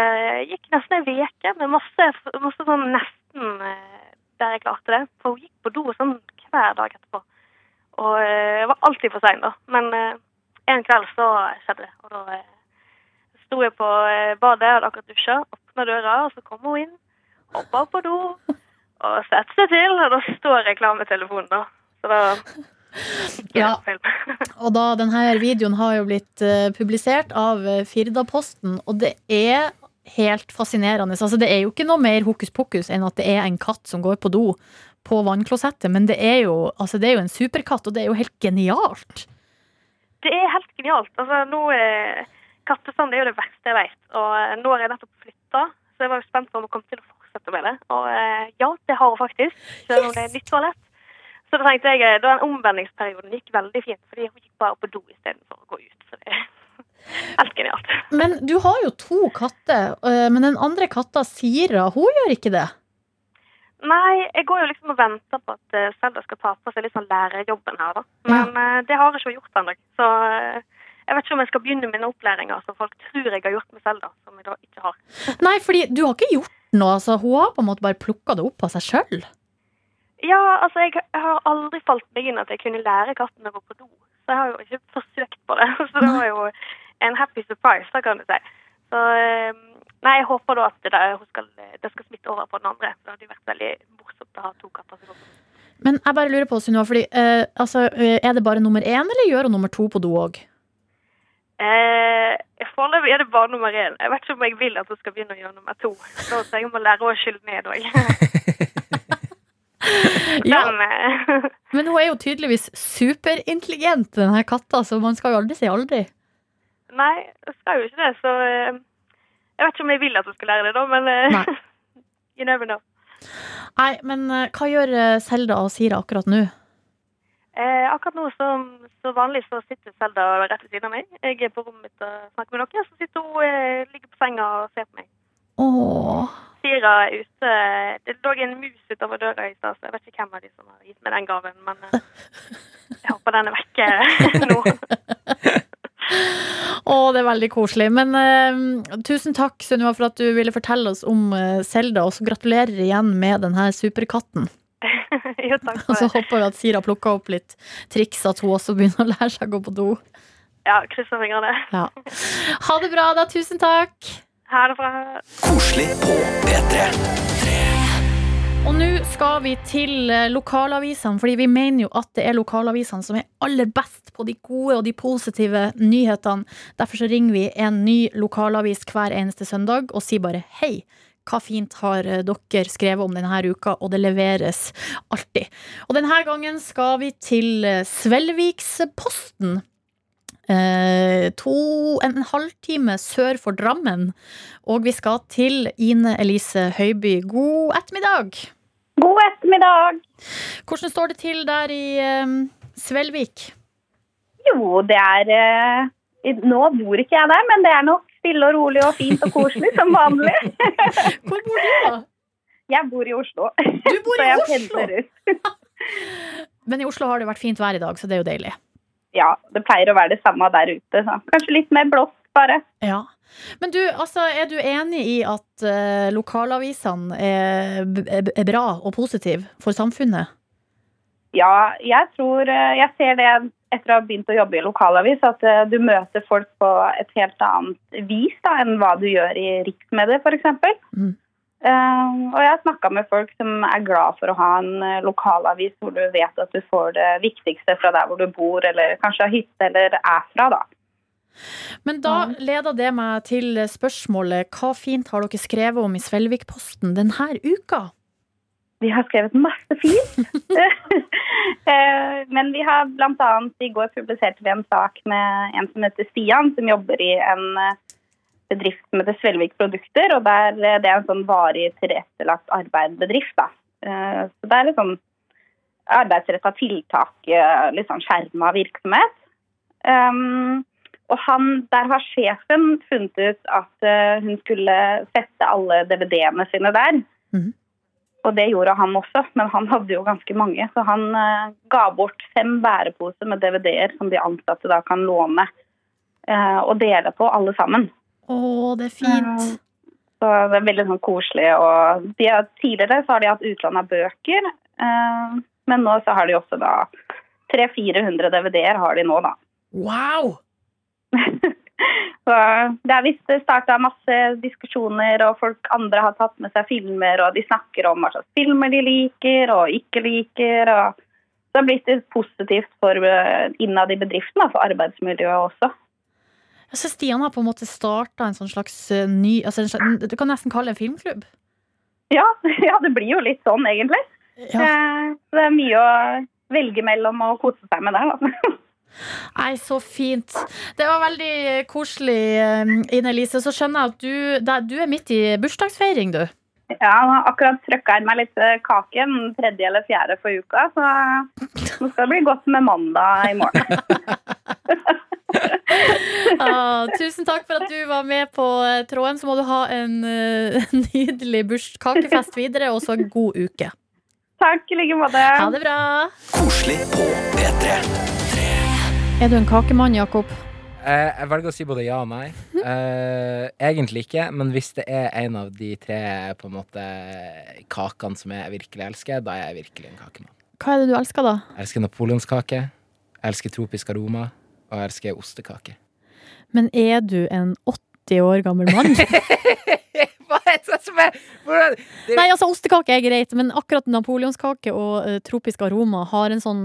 [0.51, 2.07] gikk nesten en veke med masse,
[2.43, 4.10] masse sånn nesten eh,
[4.41, 5.03] der jeg klarte det.
[5.21, 6.17] For hun gikk på do sånn
[6.51, 7.21] hver dag etterpå.
[8.01, 9.53] Og eh, jeg var alltid for sein da.
[9.73, 10.17] Men eh,
[10.71, 11.27] en kveld så
[11.65, 11.93] skjedde det.
[12.05, 12.49] Og da eh,
[13.45, 13.87] sto jeg på
[14.41, 16.93] badet, hadde akkurat dusja, åpna døra, og så kom hun inn,
[17.55, 18.17] hoppa opp på do
[19.01, 19.97] og sette seg til.
[19.97, 21.65] Og da står jeg klar med telefonen, da.
[22.01, 22.21] Så da
[23.55, 23.77] Ja.
[24.63, 29.69] Og da, denne videoen har jo blitt uh, publisert av Firdaposten, og det er
[30.17, 31.17] helt fascinerende.
[31.17, 33.85] Altså, det er jo ikke noe mer hokus pokus enn at det er en katt
[33.89, 34.45] som går på do
[35.07, 38.11] på vannklosettet, men det er jo, altså, det er jo en superkatt, og det er
[38.11, 39.25] jo helt genialt.
[40.21, 41.09] det er helt genialt.
[41.17, 42.27] Altså, nå er
[42.69, 43.97] Kattestand er jo det verste jeg vet.
[44.13, 46.73] Og eh, nå har jeg nettopp flytta, så jeg var jo spent på om hun
[46.75, 47.73] kom til å fortsette med det.
[47.95, 49.67] Og eh, ja, det har hun faktisk.
[49.89, 50.81] Selv om det er nytt toalett.
[51.49, 54.77] Så da tenkte jeg, eh, da den omvendingsperioden gikk veldig fint, fordi hun gikk bare
[54.79, 56.05] på do istedenfor å gå ut.
[56.11, 56.37] Så det
[57.37, 57.95] helt genialt.
[58.11, 62.53] Men du har jo to katter, øh, men den andre katta, Sira, hun gjør ikke
[62.53, 62.67] det.
[63.81, 66.85] Nei, jeg går jo liksom og venter på at eh, Selda skal ta på seg
[66.85, 68.03] litt sånn lærerjobben her, da.
[68.29, 68.67] Men ja.
[68.85, 69.73] det har jeg ikke gjort ennå.
[69.97, 70.61] Så eh,
[71.07, 73.73] jeg vet ikke om jeg skal begynne mine opplæringer som folk tror jeg har gjort
[73.73, 74.99] med Selda, som jeg da ikke har.
[75.47, 76.97] Nei, fordi du har ikke gjort noe.
[76.99, 79.25] Altså, hun har på en måte bare plukka det opp av seg sjøl.
[80.21, 83.53] Ja, altså jeg, jeg har aldri falt meg inn at jeg kunne lære katten å
[83.55, 83.89] gå på do.
[84.21, 85.69] Så jeg har jo ikke forsøkt på det.
[85.91, 86.45] Så det var jo
[87.07, 88.39] en happy surprise, da kan du si.
[88.91, 89.51] Så eh,
[90.05, 91.47] nei, jeg håper da at det, skal,
[91.83, 92.93] det skal smitte over på den andre.
[93.01, 93.71] Det hadde vært veldig
[94.01, 95.31] morsomt å ha to katter som går.
[95.81, 99.07] Men jeg bare lurer på, Sunniva, fordi øh, altså, øh, er det bare nummer én,
[99.13, 100.37] eller gjør hun nummer to på do òg?
[101.61, 102.35] Eh,
[102.75, 103.97] Foreløpig er det bare nummer én.
[103.97, 105.95] Jeg vet ikke om jeg vil at hun skal begynne å gjøre nummer to.
[106.27, 107.81] Så jeg må lære å skylle ned òg.
[110.45, 111.23] Ja, eh,
[111.75, 116.03] men hun er jo tydeligvis superintelligent, denne katta, så man skal jo aldri si aldri.
[116.91, 117.15] Nei,
[117.47, 118.79] jeg skal jo ikke det, så eh,
[119.57, 121.45] Jeg vet ikke om jeg vil at hun skal lære det, da, men eh, Nei.
[122.37, 122.81] you never know.
[123.79, 126.45] Nei, men øh, hva gjør Selda og Sira akkurat nå?
[127.51, 128.61] Eh, akkurat nå som
[129.03, 131.07] så vanlig så sitter Selda rett ved siden av meg.
[131.19, 134.21] Jeg er på rommet mitt og snakker med noen, så sitter hun eh, ligger på
[134.21, 135.09] senga og ser på meg.
[135.59, 136.37] Åh.
[136.61, 137.55] Sira er ute.
[138.07, 140.51] Det lå en mus utover døra i stad, så jeg vet ikke hvem av de
[140.53, 141.99] som har gitt meg den gaven, men eh,
[143.03, 143.91] jeg håper den er vekke
[144.53, 144.61] nå.
[146.81, 147.89] Å, det er veldig koselig.
[147.93, 151.29] Men uh, tusen takk, Sunniva, for at du ville fortelle oss om
[151.67, 152.03] Selda.
[152.03, 154.49] Uh, og så gratulerer igjen med denne superkatten.
[155.49, 155.87] jo, takk for det.
[155.87, 157.55] Og så håper vi at Sira plukker opp litt
[157.93, 159.89] triks, at hun også begynner å lære seg å gå på do.
[160.67, 161.53] Ja, krysser fingrene.
[161.73, 161.87] Ja.
[162.67, 163.25] Ha det bra, da.
[163.29, 164.13] Tusen takk.
[164.51, 164.91] Ha det bra.
[165.41, 167.40] Koselig på P3.
[168.61, 173.01] Og nå skal vi til eh, lokalavisene, fordi vi mener jo at det er lokalavisene
[173.01, 176.45] som er aller best på de gode og de positive nyhetene.
[176.77, 180.83] Derfor så ringer vi en ny lokalavis hver eneste søndag og sier bare hei.
[181.25, 184.61] Hva fint har eh, dere skrevet om denne uka, og det leveres
[185.09, 185.49] alltid.
[185.89, 189.57] Og denne gangen skal vi til eh, Svelviksposten.
[190.49, 191.53] Eh, to,
[192.01, 194.09] en, en halvtime sør for Drammen.
[194.65, 197.19] Og vi skal til Ine Elise Høiby.
[197.29, 198.41] God ettermiddag!
[199.01, 200.01] God ettermiddag.
[200.67, 202.37] Hvordan står det til der i eh,
[202.77, 203.51] Svelvik?
[204.49, 205.89] Jo, det er eh,
[206.45, 209.31] Nå bor ikke jeg der, men det er nok stille og rolig og fint og
[209.33, 210.35] koselig som vanlig.
[211.27, 211.93] Hvor bor du, da?
[212.71, 213.49] Jeg bor i Oslo.
[213.57, 214.85] Du bor i Oslo!
[216.69, 218.53] Men i Oslo har det vært fint vær i dag, så det er jo deilig.
[219.17, 221.03] Ja, det pleier å være det samme der ute.
[221.03, 221.17] Så.
[221.33, 222.61] Kanskje litt mer blåst, bare.
[222.85, 223.03] Ja.
[223.61, 229.47] Men du, altså, er du enig i at uh, lokalavisene er, er bra og positive
[229.63, 230.31] for samfunnet?
[231.35, 233.27] Ja, jeg tror eh, Jeg ser det
[233.71, 237.13] etter å ha begynt å jobbe i lokalavis, at eh, du møter folk på et
[237.15, 240.81] helt annet vis da, enn hva du gjør i riksmedier, f.eks.
[240.91, 241.13] Mm.
[241.61, 245.03] Uh, og jeg har snakka med folk som er glad for å ha en eh,
[245.05, 248.95] lokalavis hvor du vet at du får det viktigste fra der hvor du bor, eller
[249.03, 250.61] kanskje har hytte eller er fra, da.
[251.85, 256.95] Men da leder det meg til spørsmålet hva fint har dere skrevet om i Svelvikposten
[256.97, 257.91] denne uka?
[258.81, 260.27] Vi har skrevet masse fint.
[261.65, 263.29] Eh, Men vi har bl.a.
[263.59, 267.57] i går publiserte vi en sak med en som heter Stian, som jobber i en
[267.57, 267.77] eh,
[268.51, 270.15] bedrift som heter Svelvik Produkter.
[270.15, 273.35] og der, eh, Det er en sånn varig tilrettelagt arbeid-bedrift.
[273.37, 273.47] da.
[273.83, 274.99] Eh, Så Det er litt sånn
[275.89, 279.15] arbeidsretta tiltak, eh, litt sånn skjerma virksomhet.
[279.83, 280.63] Um,
[281.09, 287.03] og han, Der har sjefen funnet ut at hun skulle sette alle DVD-ene sine der.
[288.23, 290.69] Og det gjorde han også, men han hadde jo ganske mange.
[290.73, 291.11] Så han
[291.69, 295.47] ga bort fem bæreposer med DVD-er som de ansatte da kan låne
[296.29, 297.89] og dele på, alle sammen.
[298.31, 299.47] Å, det er fint.
[300.21, 301.47] Så det er veldig sånn koselig.
[301.57, 302.29] Og de
[302.61, 304.51] tidligere så har de hatt utlån av bøker,
[304.85, 305.39] eh,
[305.71, 306.75] men nå så har de også da
[307.53, 309.35] 300-400 DVD-er har de nå, da.
[309.71, 310.37] Wow!
[312.21, 312.35] Så
[312.85, 317.33] det er visst starta masse diskusjoner, og folk andre har tatt med seg filmer, og
[317.35, 320.69] de snakker om hva slags filmer de liker og ikke liker.
[320.69, 325.71] og Så det har blitt positivt for eh, innad i bedriften, for arbeidsmiljøet også.
[326.71, 330.07] Altså, Stian har på en måte starta en sånn slags eh, ny altså, en slags,
[330.07, 331.25] Du kan nesten kalle det en filmklubb.
[332.15, 332.25] Ja,
[332.67, 333.99] ja, det blir jo litt sånn, egentlig.
[334.39, 334.63] Ja.
[334.63, 335.93] Eh, det er mye å
[336.51, 338.13] velge mellom og kose seg med der.
[338.15, 338.55] Da.
[339.39, 340.35] Nei, så fint.
[340.79, 343.43] Det var veldig koselig, eh, Ine Elise.
[343.43, 346.23] Så skjønner jeg at du, du er midt i bursdagsfeiring, du.
[346.71, 350.69] Ja, han har akkurat trøkka inn meg litt kake, den tredje eller fjerde for uka.
[350.71, 350.91] Så
[351.83, 355.01] nå skal det bli godt med mandag i morgen.
[356.41, 359.19] Ah, tusen takk for at du var med på eh, tråden.
[359.19, 363.69] Så må du ha en uh, nydelig bursdagskakefest videre, og så en god uke.
[364.41, 365.21] Takk i like måte.
[365.21, 365.75] Ha det bra.
[366.33, 367.75] Koselig på P3.
[369.21, 370.25] Er du en kakemann, Jakob?
[370.81, 372.31] Eh, jeg velger å si både ja og nei.
[372.57, 375.99] Eh, egentlig ikke, men hvis det er en av de tre
[376.39, 376.85] på en måte
[377.69, 380.33] kakene som jeg virkelig elsker, da er jeg virkelig en kakemann.
[380.61, 381.35] Hva er det du elsker, da?
[381.53, 382.63] Jeg elsker napoleonskake,
[383.19, 384.31] jeg elsker tropisk aroma,
[384.71, 385.75] og jeg elsker ostekake.
[386.55, 388.95] Men er du en 80 år gammel mann?
[392.17, 396.63] Nei, altså ostekake er greit, men akkurat napoleonskake og uh, tropisk aroma har en sånn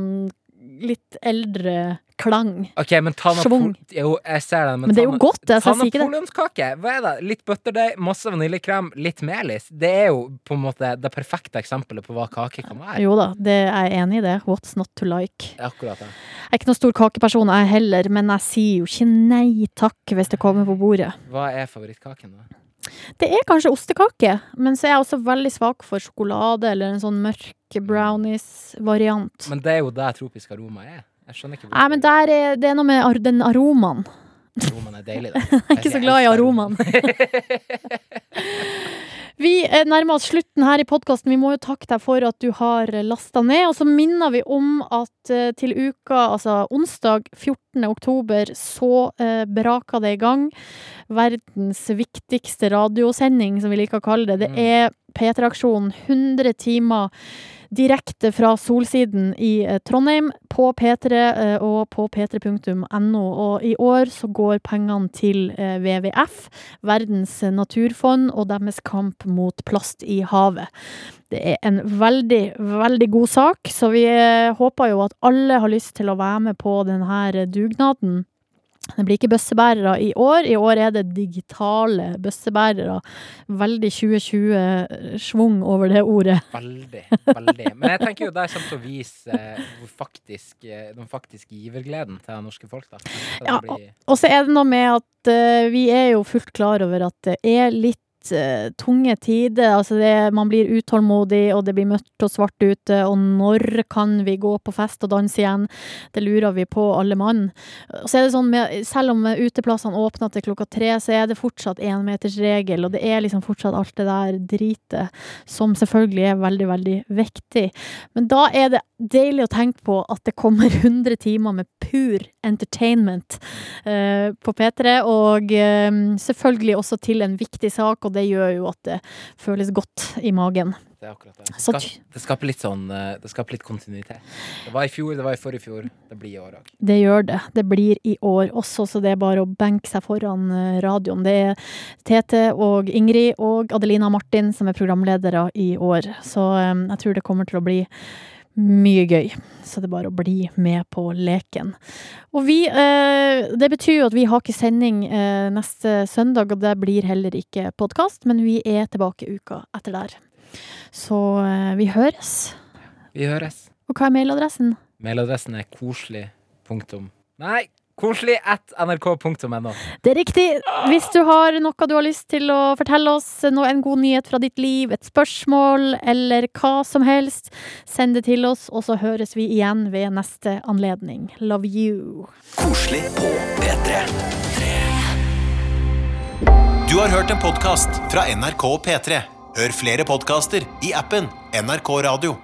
[0.82, 2.72] litt eldre klang.
[2.80, 3.74] Ok, men ta Schwung.
[3.92, 6.08] Jo, jeg ser den, men, Men det er jo godt, det, Ta jeg sier ikke
[6.56, 6.68] det.
[6.80, 7.12] Hva er det?
[7.28, 9.68] Litt butterdeig, masse vaniljekrem, litt melis.
[9.70, 12.98] Det er jo på en måte det perfekte eksempelet på hva kake kan være.
[13.04, 14.36] Jo da, det er jeg enig i det.
[14.48, 15.52] What's not to like?
[15.60, 16.08] Akkurat det.
[16.08, 20.16] Jeg er ikke noen stor kakeperson, jeg heller, men jeg sier jo ikke nei takk
[20.16, 21.12] hvis det kommer på bordet.
[21.32, 22.65] Hva er favorittkaken, da?
[23.20, 27.02] Det er kanskje ostekake, men så er jeg også veldig svak for sjokolade eller en
[27.02, 29.48] sånn mørk brownies-variant.
[29.50, 31.02] Men det er jo det tropisk aroma er.
[31.26, 34.04] Jeg skjønner ikke Nei, men der er, det er noe med ar den aromaen.
[34.62, 35.42] aromaen er deilig, da.
[35.50, 36.74] Jeg er ikke så glad i aromaen.
[39.36, 41.28] Vi er nærmer oss slutten her i podkasten.
[41.28, 43.66] Vi må jo takke deg for at du har lasta ned.
[43.68, 47.84] Og så minner vi om at eh, til uka, altså onsdag 14.
[47.84, 50.46] oktober, så eh, braka det i gang.
[51.12, 54.38] Verdens viktigste radiosending, som vi liker å kalle det.
[54.46, 54.58] Det Mm.
[54.64, 57.10] er P3-aksjonen 100 timer
[57.70, 63.22] direkte fra Solsiden i eh, Trondheim på P3 eh, og på p3.no.
[63.22, 66.46] Og i år så går pengene til eh, WWF,
[66.86, 70.70] Verdens naturfond, og deres kamp mot plast i havet.
[71.32, 74.04] Det er en veldig, veldig god sak, så vi
[74.54, 78.22] håper jo at alle har lyst til å være med på denne dugnaden.
[78.94, 80.46] Det blir ikke bøssebærere i år.
[80.46, 83.00] I år er det digitale bøssebærere.
[83.48, 86.38] Veldig 2020-schwung over det ordet.
[86.52, 87.02] Veldig.
[87.26, 91.10] veldig Men jeg tenker jo det kommer til å vise eh, hvor faktisk, eh, den
[91.10, 92.86] faktiske givergleden til det norske folk.
[92.90, 92.98] Da.
[93.02, 96.52] Det Ja, blir- Og så er det noe med at eh, vi er jo fullt
[96.56, 98.00] klar over at det er litt
[98.34, 99.76] eh, tunge tider.
[99.76, 103.02] Altså det, man blir utålmodig, og det blir mørkt og svart ute.
[103.06, 105.66] Og når kan vi gå på fest og danse igjen?
[106.14, 107.50] Det lurer vi på, alle mann.
[108.02, 111.30] Og så er det sånn med, selv om uteplassene åpner til klokka tre, så er
[111.30, 116.40] det fortsatt énmetersregel, og det er liksom fortsatt alt det der dritet som selvfølgelig er
[116.40, 117.66] veldig, veldig viktig.
[118.16, 122.22] Men da er det deilig å tenke på at det kommer 100 timer med pur
[122.46, 123.38] entertainment
[123.86, 128.68] uh, på P3, og uh, selvfølgelig også til en viktig sak, og det gjør jo
[128.72, 128.98] at det
[129.40, 130.74] føles godt i magen.
[130.96, 131.46] Det er akkurat det.
[131.52, 131.72] Det, Så
[132.14, 134.22] det skaper litt sånn eh, Det skaper litt kontinuitet.
[134.64, 135.90] Det var i fjor, det var i forrige fjor.
[136.08, 136.70] Det blir i år òg.
[136.90, 137.40] Det gjør det.
[137.58, 141.26] Det blir i år også, så det er bare å benke seg foran eh, radioen.
[141.26, 141.66] Det er
[142.08, 147.18] Tete og Ingrid og Adelina Martin som er programledere i år, så eh, jeg tror
[147.18, 147.82] det kommer til å bli
[148.56, 149.30] mye gøy.
[149.66, 151.74] Så det er bare å bli med på leken.
[152.32, 156.62] Og vi eh, Det betyr jo at vi har ikke sending eh, neste søndag, og
[156.64, 160.16] det blir heller ikke podkast, men vi er tilbake uka etter der.
[160.94, 162.54] Så eh, vi høres.
[163.16, 163.66] Vi høres.
[163.90, 164.74] Og hva er mailadressen?
[165.04, 166.28] Mailadressen er koselig.
[166.66, 167.10] Punktum.
[167.38, 167.68] Nei,
[168.00, 169.72] koselig at nrk.no.
[170.04, 170.46] Det er riktig.
[170.90, 174.30] Hvis du har noe du har lyst til å fortelle oss, noe, en god nyhet
[174.30, 177.52] fra ditt liv, et spørsmål eller hva som helst,
[177.88, 181.30] send det til oss, og så høres vi igjen ved neste anledning.
[181.40, 182.26] Love you.
[182.58, 183.30] Koselig på
[183.60, 184.02] P3.
[186.86, 189.22] Du har hørt en podkast fra NRK og P3.
[189.56, 192.36] Hør flere podkaster i appen NRK Radio.